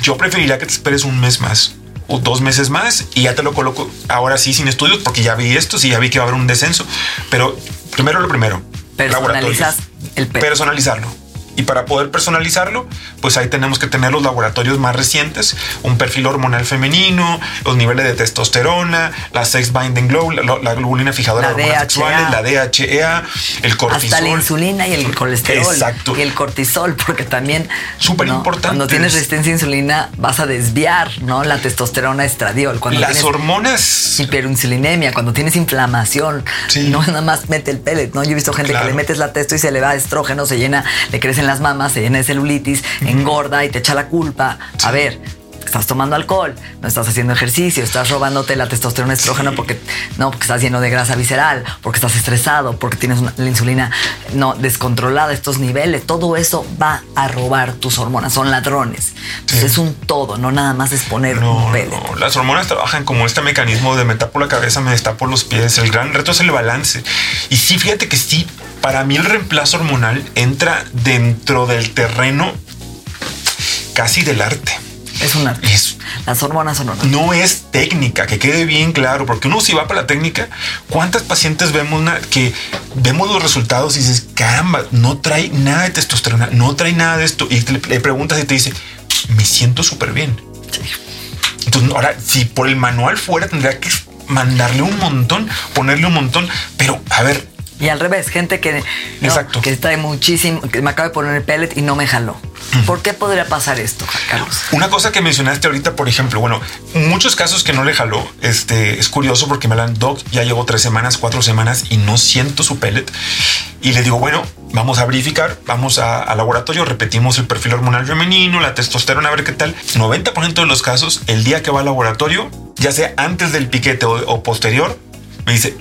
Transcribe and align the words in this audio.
yo 0.02 0.18
preferiría 0.18 0.60
que 0.60 0.66
te 0.66 0.74
esperes 0.74 1.06
un 1.06 1.20
mes 1.20 1.40
más 1.40 1.76
o 2.08 2.20
dos 2.20 2.42
meses 2.42 2.70
más 2.70 3.06
y 3.16 3.24
ya 3.24 3.34
te 3.34 3.42
lo 3.42 3.54
coloco 3.54 3.90
ahora 4.10 4.38
sí 4.38 4.54
sin 4.54 4.68
estudios 4.68 5.00
porque 5.00 5.24
ya 5.24 5.34
vi 5.34 5.56
esto, 5.58 5.80
sí, 5.80 5.90
ya 5.90 6.00
vi 6.00 6.10
que 6.10 6.20
va 6.20 6.26
a 6.26 6.28
haber 6.28 6.40
un 6.40 6.48
descenso. 6.48 6.86
Pero 7.32 7.58
primero 7.92 8.20
lo 8.20 8.28
primero. 8.28 8.62
Personalizas 8.98 9.78
el. 10.16 10.28
Personalizarlo. 10.28 11.08
Y 11.56 11.64
para 11.64 11.86
poder 11.86 12.12
personalizarlo, 12.12 12.88
pues 13.22 13.38
ahí 13.38 13.48
tenemos 13.48 13.80
que 13.80 13.88
tener 13.88 14.12
los 14.12 14.22
laboratorios 14.24 14.78
más 14.80 14.96
recientes, 14.96 15.56
un 15.84 15.98
perfil 15.98 16.26
hormonal 16.28 16.66
femenino, 16.66 17.40
los 17.64 17.78
niveles 17.78 18.06
de 18.06 18.14
testosterona, 18.14 19.12
la 19.34 19.46
sex 19.46 19.72
binding 19.72 20.08
glow, 20.08 20.32
la, 20.32 20.44
la 20.62 20.74
globulina 20.76 21.14
fijadora 21.14 21.52
La 21.52 21.54
de 21.56 21.64
hormonas 21.64 21.82
sexuales, 21.82 22.30
la 22.32 22.42
DHEA, 22.44 23.24
el 23.64 23.78
cortisol. 23.78 24.14
Hasta 24.14 24.22
la 24.22 24.30
insulina 24.30 24.88
y 24.88 24.94
el 24.94 25.16
colesterol. 25.16 25.74
Exacto. 25.74 26.16
Y 26.18 26.22
el 26.22 26.34
cortisol, 26.34 26.96
porque 26.96 27.24
también. 27.24 27.68
Súper 27.98 28.28
¿no? 28.28 28.36
importantes. 28.36 28.70
Cuando 28.70 28.88
tienes 28.88 29.14
resistencia 29.14 29.52
a 29.52 29.56
insulina, 29.56 30.10
vas 30.18 30.40
a 30.40 30.46
desviar, 30.46 31.10
¿no? 31.22 31.44
La 31.44 31.58
testosterona 31.58 32.26
estradiol. 32.26 32.80
Cuando 32.80 33.00
Las 33.00 33.24
hormonas 33.24 34.20
hiperinsulinemia, 34.20 35.14
cuando 35.14 35.34
tienes 35.34 35.56
inflamación, 35.56 36.44
Sí. 36.68 36.90
no 36.90 37.02
nada 37.04 37.22
más 37.22 37.50
mete 37.50 37.72
el 37.72 37.80
pellet, 37.80 38.14
¿no? 38.14 38.24
Yo 38.24 38.32
he 38.32 38.36
visto 38.36 38.54
gente 38.54 38.72
Claro. 38.72 38.86
que 38.88 38.92
le 38.92 38.96
metes 38.98 39.18
la 39.18 39.32
testo 39.34 39.56
y 39.56 39.60
se 39.60 39.72
le 39.72 39.82
va 39.82 39.96
estrógeno, 39.96 40.46
se 40.46 40.58
llena, 40.58 40.84
le 41.12 41.20
crecen 41.20 41.45
las 41.46 41.62
mamas, 41.62 41.92
se 41.92 42.02
llena 42.02 42.18
de 42.18 42.24
celulitis, 42.24 42.84
engorda 43.02 43.64
y 43.66 43.70
te 43.70 43.80
echa 43.80 43.94
la 43.94 44.08
culpa. 44.08 44.58
A 44.84 44.92
ver, 44.92 45.20
estás 45.66 45.88
tomando 45.88 46.16
alcohol, 46.16 46.54
no 46.82 46.88
estás 46.88 47.08
haciendo 47.08 47.34
ejercicio, 47.34 47.84
estás 47.84 48.10
robándote 48.10 48.56
la 48.56 48.68
testosterona 48.68 49.14
estrógeno 49.14 49.52
Sí. 49.52 49.56
porque 49.56 49.80
no, 50.18 50.32
porque 50.32 50.44
estás 50.46 50.62
lleno 50.62 50.80
de 50.82 50.90
grasa 50.90 51.16
visceral, 51.16 51.64
porque 51.82 51.98
estás 51.98 52.16
estresado, 52.16 52.78
porque 52.78 52.98
tienes 52.98 53.20
una- 53.20 53.34
la 53.38 53.48
insulina 53.48 53.92
no 54.34 54.54
descontrolada, 54.56 55.34
estos 55.34 55.58
niveles, 55.60 56.06
todo 56.06 56.36
eso 56.38 56.66
va 56.82 57.02
a 57.16 57.28
robar 57.28 57.74
tus 57.74 57.98
hormonas, 58.00 58.34
son 58.34 58.52
ladrones. 58.52 59.14
Entonces 59.42 59.72
es 59.72 59.78
un 59.78 59.94
todo, 59.96 60.38
no 60.38 60.52
nada 60.52 60.74
más 60.74 60.92
es 60.92 61.04
poner 61.04 61.38
No, 61.38 61.66
un 61.66 61.72
pellet. 61.72 61.90
no, 61.90 62.16
las 62.16 62.36
hormonas 62.38 62.68
trabajan 62.68 63.04
como 63.04 63.26
este 63.26 63.42
mecanismo 63.42 63.96
de 63.96 64.06
me 64.06 64.16
tapo 64.16 64.40
la 64.40 64.48
cabeza, 64.48 64.82
me 64.82 64.92
destapo 64.92 65.26
los 65.26 65.44
pies. 65.44 65.78
El 65.78 65.92
gran 65.92 66.14
reto 66.14 66.32
es 66.32 66.40
el 66.40 66.52
balance. 66.52 67.04
Y 67.50 67.58
sí, 67.58 67.78
fíjate 67.78 68.08
que 68.08 68.18
sí, 68.18 68.48
para 68.82 69.04
mí 69.04 69.16
el 69.16 69.26
reemplazo 69.26 69.78
hormonal 69.78 70.24
entra 70.36 70.86
dentro 70.94 71.66
del 71.66 71.92
terreno 71.92 72.54
casi 73.94 74.22
del 74.24 74.42
arte. 74.42 74.78
Es 75.22 75.36
un 75.36 75.48
arte. 75.48 75.72
Es- 75.74 75.98
Las 76.26 76.42
hormonas 76.44 76.78
son 76.78 76.90
arte. 76.90 77.08
no 77.08 77.34
es 77.34 77.66
técnica, 77.72 78.28
que 78.28 78.38
quede 78.40 78.66
bien 78.66 78.92
claro, 78.92 79.26
porque 79.26 79.48
uno 79.48 79.62
si 79.62 79.74
va 79.74 79.88
para 79.88 80.02
la 80.02 80.08
técnica, 80.08 80.50
¿cuántas 80.90 81.24
pacientes 81.24 81.72
vemos 81.72 82.00
una- 82.02 82.20
que 82.20 82.54
vemos 82.96 83.30
los 83.30 83.42
resultados 83.42 83.96
y 83.96 84.00
dices, 84.00 84.26
caramba, 84.36 84.84
no 84.92 85.18
trae 85.18 85.50
nada 85.50 85.84
de 85.84 85.92
testosterona, 85.92 86.50
no 86.52 86.76
trae 86.76 86.94
nada 86.94 87.18
de 87.18 87.26
esto? 87.26 87.48
Y 87.50 87.62
te- 87.62 87.88
le 87.88 88.00
preguntas 88.00 88.40
y 88.40 88.44
te 88.46 88.54
dice, 88.56 88.74
me 89.36 89.46
siento 89.46 89.84
súper 89.84 90.12
bien. 90.14 90.36
Entonces, 91.66 91.92
ahora, 91.94 92.16
si 92.24 92.46
por 92.46 92.68
el 92.68 92.76
manual 92.76 93.18
fuera, 93.18 93.48
tendría 93.48 93.80
que 93.80 93.90
mandarle 94.28 94.82
un 94.82 94.98
montón, 95.00 95.50
ponerle 95.74 96.06
un 96.08 96.14
montón, 96.14 96.48
pero 96.78 97.02
a 97.10 97.24
ver, 97.24 97.48
Y 97.78 97.90
al 97.90 98.00
revés, 98.00 98.30
gente 98.30 98.62
que, 98.62 98.72
¿no? 99.20 99.28
Exacto. 99.28 99.62
que 99.62 99.76
trae 99.76 99.98
muchísimo, 99.98 100.62
que 100.62 100.82
me 100.82 100.92
acaba 100.92 101.10
de 101.10 101.14
poner 101.14 101.36
el 101.36 101.44
pellet 101.44 101.76
y 101.76 101.82
no 101.82 101.96
me 101.98 102.08
jaló. 102.08 102.40
¿Por 102.86 103.02
qué 103.02 103.14
podría 103.14 103.46
pasar 103.48 103.80
esto, 103.80 104.06
Carlos? 104.30 104.58
Una 104.72 104.90
cosa 104.90 105.12
que 105.12 105.22
mencionaste 105.22 105.68
ahorita, 105.68 105.96
por 105.96 106.10
ejemplo, 106.10 106.40
bueno, 106.42 106.60
muchos 106.94 107.36
casos 107.36 107.64
que 107.64 107.72
no 107.74 107.84
le 107.84 107.94
jaló, 107.94 108.28
este 108.42 109.00
es 109.00 109.08
curioso 109.10 109.48
porque 109.48 109.68
me 109.68 109.76
dan 109.76 109.94
doc, 109.98 110.20
ya 110.32 110.44
llevo 110.44 110.66
tres 110.66 110.82
semanas, 110.82 111.18
cuatro 111.18 111.42
semanas 111.42 111.86
y 111.90 111.98
no 111.98 112.18
siento 112.18 112.64
su 112.64 112.78
pellet. 112.80 113.10
Y 113.82 113.94
le 113.94 114.04
digo, 114.04 114.20
bueno, 114.20 114.44
vamos 114.74 114.98
a 115.00 115.06
verificar, 115.06 115.58
vamos 115.66 116.00
a- 116.00 116.22
al 116.24 116.38
laboratorio, 116.38 116.84
repetimos 116.86 117.38
el 117.38 117.46
perfil 117.48 117.74
hormonal 117.76 118.06
femenino, 118.06 118.60
la 118.60 118.74
testosterona, 118.76 119.30
a 119.30 119.32
ver 119.32 119.44
qué 119.44 119.52
tal. 119.54 119.74
90% 119.96 120.54
de 120.62 120.66
los 120.68 120.82
casos, 120.82 121.22
el 121.28 121.44
día 121.44 121.64
que 121.64 121.72
va 121.72 121.80
al 121.80 121.86
laboratorio, 121.86 122.50
ya 122.78 122.92
sea 122.92 123.14
antes 123.18 123.52
del 123.54 123.68
piquete 123.70 124.06
o, 124.06 124.12
o 124.28 124.44
posterior, 124.44 125.00
me 125.46 125.54
dice, 125.54 125.78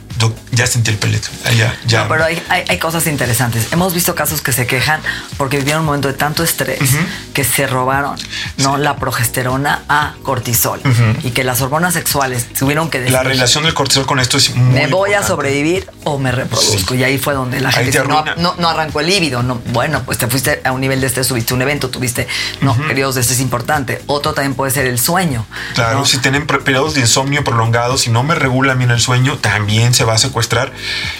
ya 0.53 0.67
sentí 0.67 0.91
el 0.91 0.97
pellet. 0.99 1.23
Ah, 1.45 1.51
Ya, 1.53 1.77
ya. 1.87 2.03
No, 2.05 2.09
pero 2.09 2.25
hay, 2.25 2.43
hay- 2.49 2.65
hay 2.69 2.79
cosas 2.79 3.07
interesantes. 3.07 3.69
Hemos 3.73 3.95
visto 3.95 4.15
casos 4.15 4.41
que 4.41 4.53
se 4.53 4.67
quejan 4.67 5.01
porque 5.37 5.59
vivieron 5.59 5.81
un 5.81 5.87
momento 5.87 6.09
de 6.09 6.15
tanto 6.15 6.43
estrés 6.43 6.79
que 7.33 7.45
se 7.45 7.67
robaron 7.67 8.17
no 8.59 8.77
la 8.77 8.97
progesterona 8.97 9.83
a 9.89 10.15
cortisol 10.23 10.81
y 11.23 11.31
que 11.31 11.45
las 11.45 11.61
hormonas 11.61 11.95
sexuales 11.95 12.47
tuvieron 12.53 12.91
que 12.91 12.99
decir 13.01 13.13
la 13.13 13.23
relación 13.23 13.65
del 13.65 13.75
cortisol 13.75 14.07
con 14.07 14.19
esto 14.21 14.37
es 14.37 14.55
muy 14.55 14.73
me 14.75 14.87
voy 14.87 15.11
a 15.11 15.21
importante. 15.21 15.27
sobrevivir 15.29 15.91
o 16.05 16.19
me 16.19 16.33
reproduzco. 16.33 16.95
Sí. 16.95 17.01
Y 17.01 17.05
ahí 17.05 17.19
fue 17.19 17.35
donde 17.35 17.61
la 17.61 17.71
gente 17.73 17.93
te 17.93 17.99
dice, 18.01 18.09
no, 18.09 18.25
no, 18.37 18.55
no 18.59 18.69
arrancó 18.69 19.01
el 19.01 19.07
líbido. 19.07 19.43
No, 19.43 19.61
bueno, 19.73 20.03
pues 20.05 20.19
te 20.19 20.27
fuiste 20.29 20.61
a 20.65 20.73
un 20.73 20.81
nivel 20.81 21.01
de 21.01 21.07
estrés, 21.09 21.27
subiste 21.27 21.55
un 21.55 21.63
evento, 21.63 21.91
tuviste 21.91 22.27
no, 22.61 22.75
periodos 22.77 23.15
de 23.17 23.21
estrés 23.23 23.41
importante. 23.41 24.03
Otro 24.07 24.33
también 24.35 24.55
puede 24.55 24.71
ser 24.73 24.87
el 24.87 24.99
sueño. 24.99 25.47
Claro, 25.75 25.99
¿no? 26.01 26.07
si 26.07 26.19
tienen 26.19 26.47
periodos 26.47 26.95
de 26.95 27.01
insomnio 27.01 27.43
prolongados, 27.45 28.03
si 28.03 28.11
no 28.11 28.23
me 28.23 28.35
regulan 28.35 28.79
bien 28.79 28.91
el 28.91 29.01
sueño, 29.01 29.39
también 29.39 29.95
se 29.95 30.04
va 30.05 30.15
a 30.15 30.19
secuestrar. 30.19 30.73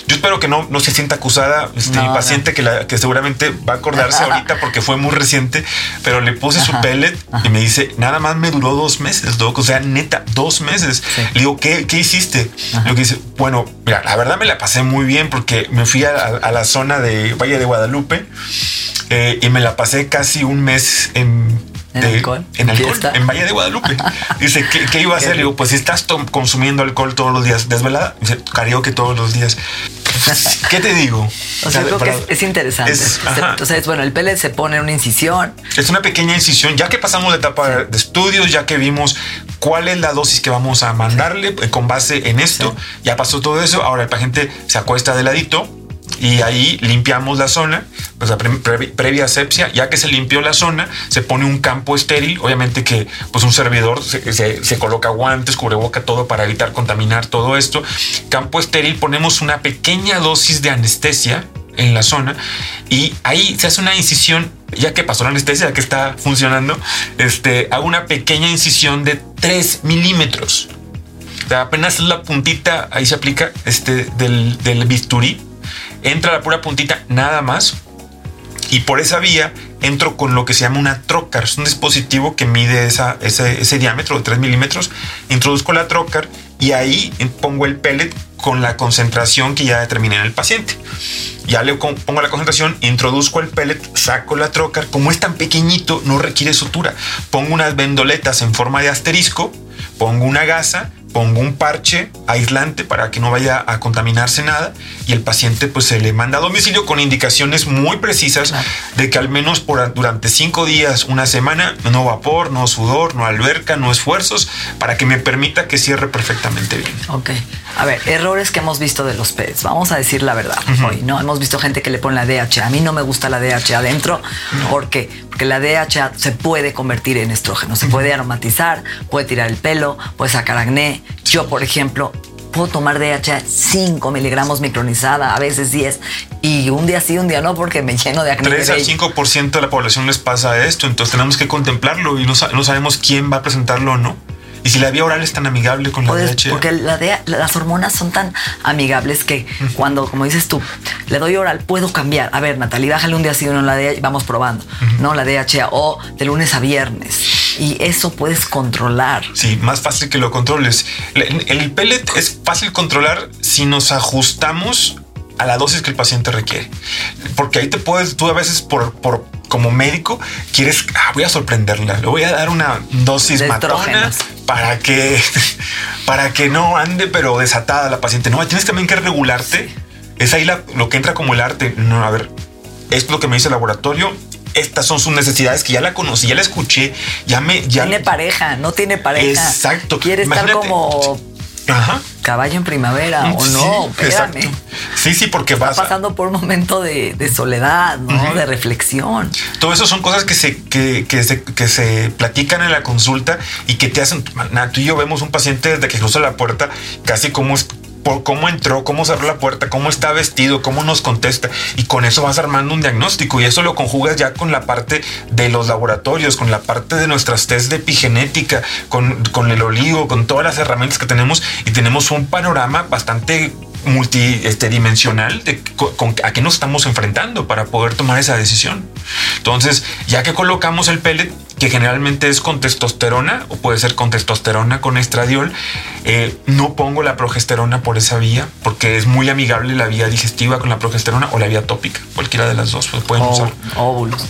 Yo 0.07 0.17
espero 0.17 0.41
que 0.41 0.49
no, 0.49 0.67
no 0.71 0.81
se 0.81 0.91
sienta 0.93 1.17
acusada 1.17 1.71
este, 1.77 1.97
No, 1.97 2.03
mi 2.03 2.09
no. 2.09 2.15
paciente, 2.15 2.55
que, 2.55 2.63
la- 2.63 2.87
que 2.87 2.99
seguramente 2.99 3.51
va 3.69 3.75
a 3.75 3.77
acordarse 3.77 4.23
ahorita 4.25 4.59
porque 4.61 4.81
fue 4.83 4.97
muy 4.97 5.11
reciente, 5.13 5.65
pero 6.03 6.21
le 6.21 6.33
puse 6.33 6.61
su 6.61 6.73
pellet 6.81 7.17
y 7.45 7.49
me 7.49 7.61
dice, 7.61 7.95
nada 7.99 8.19
más 8.19 8.37
me 8.37 8.51
duró 8.51 8.75
dos 8.75 9.01
meses, 9.01 9.39
doc. 9.39 9.59
O 9.59 9.63
sea, 9.63 9.81
neta, 9.81 10.25
dos 10.35 10.61
meses. 10.61 11.03
Le 11.35 11.41
digo, 11.41 11.57
¿qué, 11.59 11.87
qué 11.87 11.99
hiciste? 11.99 12.51
Lo 12.87 12.95
que 12.95 13.01
dice, 13.03 13.19
bueno, 13.37 13.65
mira, 13.87 14.03
la 14.05 14.17
verdad 14.17 14.39
me 14.39 14.45
la 14.47 14.59
pasé 14.59 14.83
muy 14.83 15.05
bien 15.05 15.31
porque 15.31 15.69
me 15.71 15.87
fui 15.87 16.05
a, 16.05 16.11
a- 16.11 16.37
a 16.49 16.53
la 16.53 16.65
zona 16.65 16.99
de 16.99 17.35
Valle 17.35 17.59
de 17.59 17.65
Guadalupe 17.65 18.27
eh, 19.11 19.39
y 19.43 19.49
me 19.51 19.61
la 19.61 19.77
pasé 19.77 20.09
casi 20.09 20.45
un 20.45 20.63
mes 20.63 21.11
en... 21.15 21.74
¿En 21.95 22.01
de- 22.01 22.17
alcohol? 22.17 22.45
En 22.57 22.71
alcohol, 22.71 22.87
¿Fiesta? 22.91 23.13
en 23.15 23.27
Valle 23.27 23.45
de 23.45 23.53
Guadalupe. 23.53 23.97
Dice, 24.41 24.67
¿qué, 24.71 24.85
qué 24.87 25.01
iba 25.03 25.15
a 25.15 25.19
hacer? 25.19 25.31
Le 25.37 25.39
digo, 25.43 25.57
pues 25.57 25.71
si 25.71 25.77
estás 25.77 26.05
consumiendo 26.31 26.83
alcohol 26.83 27.15
todos 27.15 27.33
los 27.33 27.45
días, 27.45 27.69
desvelada, 27.69 28.15
dice, 28.21 28.39
karaoke 28.53 28.93
todos 28.93 29.17
los 29.17 29.33
días. 29.33 29.57
¿Qué 30.71 30.81
te 30.81 30.95
digo? 30.95 31.29
O 31.65 31.71
sea, 31.71 31.83
creo 31.83 31.99
que 31.99 32.11
es, 32.11 32.17
es 32.29 32.43
interesante. 32.43 32.93
es- 32.93 32.99
Se- 33.01 33.29
ajá. 33.29 33.51
Entonces, 33.51 33.87
bueno, 33.87 34.03
el 34.03 34.13
pellet 34.13 34.37
se 34.37 34.51
pone 34.51 34.81
una 34.81 34.93
incisión. 34.93 35.55
Es 35.77 35.89
una 35.89 36.03
pequeña 36.03 36.35
incisión, 36.35 36.77
ya 36.77 36.89
que 36.89 36.99
pasamos 36.99 37.31
la 37.31 37.37
etapa 37.39 37.69
de 37.85 37.97
estudios, 37.97 38.51
ya 38.51 38.67
que 38.67 38.77
vimos 38.77 39.17
cuál 39.61 39.89
es 39.89 39.99
la 39.99 40.13
dosis 40.13 40.41
que 40.41 40.51
vamos 40.51 40.83
a 40.83 40.93
mandarle 40.95 41.55
eh, 41.63 41.71
con 41.71 41.89
base 41.89 42.29
en 42.29 42.41
esto, 42.41 42.75
ya 43.03 43.17
pasó 43.17 43.41
todo 43.41 43.63
eso, 43.63 43.83
ahora 43.83 44.03
el 44.03 44.09
paciente 44.09 44.51
se 44.67 44.79
acuesta 44.79 45.15
de 45.17 45.23
ladito 45.23 45.69
y 46.21 46.43
ahí 46.43 46.79
limpiamos 46.81 47.39
la 47.39 47.49
zona, 47.49 47.85
pues 48.19 48.31
la 48.31 48.39
pre- 48.39 48.51
pre- 48.51 48.89
previa 48.89 49.25
asepsia, 49.25 49.73
ya 49.73 49.89
que 49.91 49.97
se 49.97 50.09
limpió 50.09 50.41
la 50.41 50.53
zona, 50.53 50.89
se 51.09 51.23
pone 51.23 51.45
un 51.45 51.59
campo 51.59 51.97
estéril, 51.97 52.39
obviamente 52.41 52.85
que 52.85 53.07
pues 53.33 53.45
un 53.45 53.53
servidor 53.53 54.03
se, 54.03 54.79
coloca 54.79 55.09
guantes, 55.11 55.57
cubreboca, 55.57 56.03
todo 56.05 56.27
para 56.27 56.45
evitar 56.45 56.73
contaminar 56.73 57.27
todo 57.27 57.57
esto. 57.57 57.83
Campo 58.29 58.61
estéril, 58.61 58.97
ponemos 58.97 59.41
una 59.41 59.61
pequeña 59.63 60.19
dosis 60.19 60.63
de 60.63 60.71
anestesia 60.71 61.45
en 61.77 61.93
la 61.95 62.03
zona 62.05 62.37
y 62.89 63.15
ahí 63.25 63.57
se 63.59 63.67
hace 63.67 63.81
una 63.81 63.97
incisión 63.97 64.51
ya 64.77 64.95
que 64.95 65.03
pasó 65.05 65.25
la 65.25 65.31
anestesia, 65.31 65.69
ya 65.69 65.73
que 65.73 65.81
está 65.81 66.15
funcionando, 66.19 66.79
este, 67.19 67.69
hago 67.71 67.85
una 67.87 68.07
pequeña 68.07 68.49
incisión 68.49 69.05
de 69.05 69.21
3 69.41 69.81
milímetros. 69.85 70.69
Apenas 71.55 72.01
la 72.01 72.23
puntita, 72.23 72.89
ahí 72.91 73.05
se 73.07 73.15
aplica 73.15 73.53
este, 73.67 74.07
del 74.17 74.85
bisturí. 74.87 75.41
Entra 76.05 76.33
la 76.33 76.43
pura 76.43 76.61
puntita, 76.61 77.03
nada 77.09 77.43
más. 77.43 77.75
Y 78.71 78.81
por 78.81 79.01
esa 79.01 79.19
vía 79.19 79.53
entro 79.83 80.17
con 80.17 80.35
lo 80.35 80.45
que 80.45 80.55
se 80.55 80.61
llama 80.61 80.79
una 80.79 81.03
trocar. 81.03 81.45
Es 81.45 81.59
un 81.59 81.65
dispositivo 81.65 82.37
que 82.37 82.47
mide 82.47 82.87
esa, 82.87 83.17
ese, 83.21 83.61
ese 83.61 83.79
diámetro 83.79 84.17
de 84.17 84.23
3 84.23 84.39
milímetros. 84.39 84.91
Introduzco 85.29 85.73
la 85.73 85.89
trocar 85.89 86.29
y 86.61 86.73
ahí 86.73 87.13
pongo 87.41 87.67
el 87.67 87.77
pellet 87.77 88.15
con 88.37 88.61
la 88.61 88.77
concentración 88.77 89.55
que 89.55 89.65
ya 89.65 89.81
determiné 89.81 90.17
en 90.17 90.23
el 90.23 90.33
paciente. 90.33 90.77
Ya 91.47 91.63
le 91.63 91.75
pongo 91.75 92.23
la 92.23 92.31
concentración, 92.31 92.77
introduzco 92.81 93.41
el 93.41 93.49
pellet, 93.49 93.81
saco 93.97 94.37
la 94.37 94.51
trocar. 94.51 94.87
Como 94.87 95.11
es 95.11 95.21
tan 95.21 95.35
pequeñito, 95.35 96.03
no 96.05 96.19
requiere 96.19 96.53
sutura. 96.55 96.95
Pongo 97.31 97.55
unas 97.55 97.77
vendoletas 97.77 98.43
en 98.43 98.55
forma 98.55 98.83
de 98.83 98.89
asterisco, 98.89 99.53
pongo 99.99 100.25
una 100.25 100.45
gasa, 100.45 100.91
pongo 101.15 101.41
un 101.41 101.55
parche 101.55 102.11
aislante 102.27 102.85
para 102.85 103.11
que 103.11 103.21
no 103.21 103.31
vaya 103.31 103.65
a 103.67 103.81
contaminarse 103.81 104.43
nada 104.43 104.75
y 105.07 105.13
el 105.13 105.21
paciente 105.23 105.69
pues 105.69 105.87
se 105.87 106.01
le 106.01 106.13
manda 106.13 106.39
a 106.39 106.41
domicilio 106.41 106.85
con 106.85 106.99
indicaciones 106.99 107.67
muy 107.67 107.99
precisas 107.99 108.53
de 108.97 109.09
que 109.09 109.19
al 109.19 109.29
menos 109.29 109.61
por 109.61 109.95
durante 109.95 110.29
cinco 110.29 110.67
días, 110.67 111.05
una 111.05 111.27
semana, 111.27 111.77
no 111.91 112.05
vapor, 112.05 112.51
no 112.51 112.67
sudor, 112.67 113.15
no 113.15 113.25
alberca, 113.25 113.77
no 113.77 113.93
esfuerzos, 113.93 114.49
para 114.79 114.97
que 114.97 115.07
me 115.07 115.19
permita 115.19 115.69
que 115.69 115.79
cierre 115.79 116.09
perfectamente 116.09 116.77
bien. 116.77 116.93
Ok. 117.09 117.31
A 117.77 117.85
ver, 117.85 118.01
errores 118.07 118.51
que 118.51 118.61
hemos 118.61 118.79
visto 118.79 119.05
de 119.05 119.15
los 119.15 119.33
pets. 119.33 119.63
Vamos 119.63 119.93
a 119.93 119.97
decir 119.97 120.23
la 120.23 120.35
verdad 120.35 120.59
hoy, 120.87 121.03
¿no? 121.03 121.21
Hemos 121.21 121.39
visto 121.39 121.59
gente 121.59 121.83
que 121.83 121.91
le 121.91 121.99
pone 121.99 122.17
la 122.17 122.27
DHA. 122.27 122.67
A 122.67 122.71
mí 122.71 122.81
no 122.81 122.93
me 122.93 123.03
gusta 123.03 123.29
la 123.29 123.41
DHA 123.41 123.79
adentro. 123.79 124.21
¿Por 124.71 124.89
qué? 124.89 125.11
Porque 125.35 125.47
la 125.47 125.59
DHA 125.59 126.13
se 126.15 126.31
puede 126.31 126.73
convertir 126.73 127.17
en 127.17 127.33
estrógeno. 127.33 127.75
Se 127.75 127.89
puede 127.89 128.15
aromatizar, 128.15 128.85
puede 129.11 129.27
tirar 129.27 129.51
el 129.51 129.57
pelo, 129.57 129.99
puede 130.17 130.31
sacar 130.31 130.57
acné. 130.57 131.03
Yo, 131.25 131.49
por 131.49 131.65
ejemplo, 131.65 132.13
puedo 132.53 132.69
tomar 132.69 133.01
DHA 133.01 133.41
5 133.45 134.13
miligramos 134.13 134.61
micronizada, 134.61 135.35
a 135.35 135.41
veces 135.41 135.73
10. 135.73 135.99
Y 136.41 136.71
un 136.71 136.87
día 136.87 137.01
sí, 137.01 137.19
un 137.19 137.27
día 137.27 137.41
no, 137.41 137.57
porque 137.57 137.83
me 137.83 137.97
lleno 137.97 138.23
de 138.23 138.31
acné. 138.31 138.49
3 138.49 138.67
de 138.69 138.73
al 138.75 138.79
vello. 138.79 139.13
5% 139.13 139.51
de 139.51 139.61
la 139.61 139.71
población 139.71 140.07
les 140.07 140.19
pasa 140.19 140.65
esto, 140.65 140.87
entonces 140.87 141.11
tenemos 141.11 141.37
que 141.37 141.49
contemplarlo 141.49 142.21
y 142.21 142.27
no, 142.27 142.35
no 142.53 142.63
sabemos 142.63 142.97
quién 142.99 143.33
va 143.33 143.39
a 143.39 143.43
presentarlo 143.43 143.95
o 143.95 143.97
no. 143.97 144.17
Y 144.65 144.71
si 144.71 144.79
la 144.79 144.91
vía 144.91 145.05
oral 145.05 145.23
es 145.23 145.33
tan 145.33 145.47
amigable 145.47 145.93
con 145.93 146.05
la 146.05 146.11
Puedes- 146.13 146.35
DHA. 146.37 146.51
porque 146.51 146.73
la 146.73 146.99
las 147.27 147.55
hormonas 147.55 147.93
son 147.93 148.11
tan 148.11 148.33
amigables 148.63 149.23
que 149.25 149.47
cuando, 149.75 150.07
como 150.11 150.25
dices 150.25 150.49
tú, 150.49 150.61
le 151.09 151.19
doy 151.19 151.37
oral, 151.37 151.59
puedo 151.61 151.93
cambiar. 151.93 152.31
A 152.33 152.41
ver, 152.41 152.57
Natalie, 152.59 152.91
bájale 152.91 153.15
un 153.15 153.23
día 153.23 153.33
así 153.33 153.47
uno 153.47 153.61
la 153.63 153.77
DHA 153.77 153.93
y 153.95 154.01
vamos 154.01 154.25
probando, 154.25 154.65
¿no? 155.01 155.15
La 155.15 155.25
DHA 155.25 155.69
o 155.71 155.99
de 156.19 156.25
lunes 156.25 156.55
a 156.55 156.61
viernes. 156.61 157.57
Y 157.61 157.77
eso 157.81 158.11
puedes 158.13 158.47
controlar. 158.47 159.23
Sí, 159.35 159.59
más 159.63 159.81
fácil 159.81 160.09
que 160.09 160.19
lo 160.19 160.31
controles. 160.31 160.87
Le- 161.15 161.29
El 161.47 161.71
pellet 161.73 162.03
es 162.17 162.39
fácil 162.45 162.73
controlar 162.73 163.29
si 163.43 163.67
nos 163.67 163.93
ajustamos 163.93 164.97
a 165.39 165.47
la 165.47 165.57
dosis 165.59 165.83
que 165.83 165.91
el 165.91 165.97
paciente 165.97 166.31
requiere. 166.31 166.71
Porque 167.37 167.59
ahí 167.61 167.69
te 167.69 167.79
puedes, 167.79 168.17
tú 168.17 168.29
a 168.29 168.33
veces 168.33 168.63
por, 168.63 168.93
por 168.95 169.25
como 169.49 169.71
médico 169.71 170.19
quieres, 170.53 170.85
ah, 170.95 171.13
voy 171.15 171.23
a 171.25 171.29
sorprenderla, 171.29 171.99
le 171.99 172.07
voy 172.07 172.25
a 172.25 172.33
dar 172.33 172.49
una 172.51 172.81
dosis 172.91 173.47
matona 173.47 174.11
para 174.47 174.79
que, 174.79 175.21
para 176.07 176.33
que 176.33 176.49
no 176.49 176.77
ande 176.77 177.07
pero 177.07 177.39
desatada 177.39 177.89
la 177.91 178.01
paciente. 178.01 178.31
No, 178.31 178.45
tienes 178.47 178.65
también 178.65 178.87
que 178.87 178.97
regularte. 178.97 179.69
Es 180.19 180.33
ahí 180.35 180.45
la- 180.45 180.63
lo 180.77 180.89
que 180.89 180.97
entra 180.97 181.15
como 181.15 181.35
el 181.35 181.41
arte. 181.41 181.75
No, 181.77 182.05
a 182.05 182.11
ver, 182.11 182.31
esto 182.91 183.07
es 183.07 183.11
lo 183.11 183.21
que 183.21 183.29
me 183.29 183.37
dice 183.37 183.49
el 183.49 183.53
laboratorio. 183.53 184.13
Estas 184.55 184.87
son 184.87 185.01
sus 185.01 185.13
necesidades 185.13 185.65
que 185.65 185.73
ya 185.73 185.81
la 185.81 185.95
conocí, 185.95 186.29
ya 186.29 186.37
la 186.37 186.41
escuché, 186.43 186.95
ya 187.27 187.41
me, 187.41 187.67
ya 187.67 187.83
Tiene 187.87 187.99
pareja, 188.05 188.55
no 188.57 188.71
tiene 188.71 188.99
pareja. 188.99 189.43
Exacto. 189.49 189.99
Quiere 189.99 190.23
estar 190.23 190.45
Imagínate. 190.45 190.69
como 190.69 191.21
Ajá. 191.69 192.01
caballo 192.23 192.57
en 192.57 192.65
primavera 192.65 193.33
o 193.37 193.45
Sí, 193.45 193.53
no. 193.53 193.87
exacto. 194.03 194.39
Espérame. 194.39 194.55
Sí, 194.97 195.15
sí, 195.15 195.27
porque 195.29 195.55
Está 195.55 195.67
vas. 195.67 195.77
pasando 195.77 196.15
por 196.15 196.27
un 196.29 196.35
momento 196.35 196.81
de, 196.81 197.15
de 197.15 197.33
soledad, 197.33 197.99
¿no? 197.99 198.35
De 198.35 198.45
reflexión. 198.47 199.31
Todo 199.61 199.73
eso 199.73 199.87
son 199.87 200.03
cosas 200.03 200.25
que 200.25 200.35
se, 200.35 200.57
que, 200.65 201.07
que 201.09 201.23
se, 201.25 201.43
que 201.43 201.69
se 201.69 202.11
platican 202.17 202.63
en 202.63 202.71
la 202.73 202.83
consulta 202.83 203.39
y 203.67 203.75
que 203.77 203.89
te 203.89 204.01
hacen. 204.03 204.23
Tú 204.73 204.81
y 204.81 204.85
yo 204.85 204.97
vemos 204.97 205.23
un 205.23 205.31
paciente 205.31 205.71
desde 205.77 205.89
que 205.89 205.99
cruza 205.99 206.19
la 206.21 206.37
puerta, 206.37 206.69
casi 207.05 207.31
cómo 207.31 207.55
es. 207.55 207.67
Por 208.05 208.23
cómo 208.23 208.49
entró, 208.49 208.85
cómo 208.85 209.05
cerró 209.05 209.27
la 209.27 209.39
puerta, 209.39 209.69
cómo 209.69 209.89
está 209.89 210.13
vestido, 210.13 210.63
cómo 210.63 210.85
nos 210.85 211.03
contesta. 211.03 211.51
Y 211.77 211.85
con 211.85 212.05
eso 212.05 212.23
vas 212.23 212.39
armando 212.39 212.73
un 212.75 212.81
diagnóstico. 212.81 213.41
Y 213.41 213.45
eso 213.45 213.63
lo 213.63 213.75
conjugas 213.75 214.17
ya 214.17 214.33
con 214.35 214.53
la 214.53 214.67
parte 214.67 215.03
de 215.31 215.49
los 215.49 215.69
laboratorios, 215.69 216.37
con 216.37 216.51
la 216.51 216.61
parte 216.61 216.95
de 216.95 217.09
nuestras 217.09 217.47
test 217.47 217.71
de 217.71 217.77
epigenética, 217.77 218.63
con, 218.89 219.25
con 219.33 219.51
el 219.51 219.63
oligo, 219.63 220.07
con 220.07 220.27
todas 220.27 220.45
las 220.45 220.59
herramientas 220.59 220.99
que 220.99 221.07
tenemos. 221.07 221.43
Y 221.65 221.73
tenemos 221.73 222.11
un 222.13 222.27
panorama 222.27 222.87
bastante 222.89 223.53
multi 223.87 224.41
este, 224.45 224.69
dimensional 224.69 225.43
de 225.45 225.63
co- 225.77 225.93
con, 225.97 226.15
a 226.25 226.33
qué 226.33 226.41
nos 226.43 226.55
estamos 226.55 226.87
enfrentando 226.87 227.47
para 227.47 227.67
poder 227.67 227.95
tomar 227.95 228.19
esa 228.19 228.37
decisión. 228.37 228.85
Entonces, 229.39 229.85
ya 230.07 230.23
que 230.23 230.33
colocamos 230.35 230.89
el 230.89 230.99
pellet, 230.99 231.31
que 231.59 231.71
generalmente 231.71 232.29
es 232.29 232.41
con 232.41 232.61
testosterona 232.61 233.47
o 233.49 233.57
puede 233.57 233.79
ser 233.79 233.95
con 233.95 234.11
testosterona 234.11 234.81
con 234.81 234.97
estradiol, 234.99 235.53
eh, 236.05 236.37
no 236.47 236.75
pongo 236.75 237.03
la 237.03 237.17
progesterona 237.17 237.83
por 237.83 237.97
esa 237.97 238.19
vía 238.19 238.49
porque 238.63 238.97
es 238.97 239.07
muy 239.07 239.29
amigable 239.29 239.75
la 239.75 239.87
vía 239.87 240.09
digestiva 240.09 240.59
con 240.59 240.69
la 240.69 240.79
progesterona 240.79 241.29
o 241.33 241.39
la 241.39 241.47
vía 241.47 241.67
tópica, 241.67 242.01
cualquiera 242.15 242.49
de 242.49 242.55
las 242.55 242.73
dos 242.73 242.89
pues, 242.89 243.05
pueden 243.05 243.25
usar 243.25 243.53
óvulos. 243.77 244.27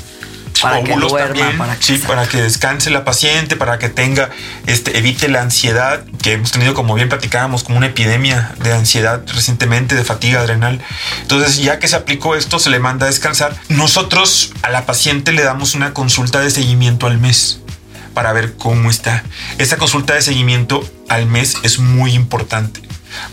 Para 0.61 0.83
que 0.83 0.95
duerma, 0.95 1.19
también, 1.19 1.59
para 1.59 1.77
que 1.77 1.83
sí, 1.83 1.99
para 1.99 2.27
que 2.27 2.41
descanse 2.41 2.91
la 2.91 3.05
paciente, 3.05 3.57
para 3.57 3.79
que 3.79 3.89
tenga, 3.89 4.31
este, 4.67 4.97
evite 4.97 5.29
la 5.29 5.43
ansiedad, 5.43 6.05
que 6.23 6.33
hemos 6.33 6.53
tenido, 6.53 6.75
como 6.75 6.95
bien 6.95 7.09
platicábamos, 7.09 7.65
como 7.65 7.77
una 7.77 7.89
epidemia 7.89 8.55
de 8.63 8.73
ansiedad 8.73 9.23
recientemente, 9.27 9.95
de 9.95 10.05
fatiga 10.05 10.41
adrenal. 10.41 10.81
Entonces, 11.23 11.59
ya 11.59 11.79
que 11.79 11.89
se 11.89 11.97
aplicó 11.97 12.37
esto, 12.37 12.59
se 12.59 12.71
le 12.71 12.79
manda 12.79 13.07
a 13.07 13.09
descansar. 13.09 13.57
Nosotros 13.69 14.53
a 14.63 14.71
la 14.71 14.87
paciente 14.87 15.33
le 15.33 15.43
damos 15.43 15.75
una 15.75 15.93
consulta 15.93 16.41
de 16.41 16.51
seguimiento 16.51 17.07
al 17.07 17.19
mes 17.19 17.61
para 18.15 18.33
ver 18.33 18.55
cómo 18.57 18.91
está. 18.91 19.25
Esa 19.59 19.77
consulta 19.77 20.15
de 20.15 20.23
seguimiento 20.23 20.89
al 21.09 21.27
mes 21.27 21.57
es 21.63 21.79
muy 21.79 22.15
importante, 22.15 22.81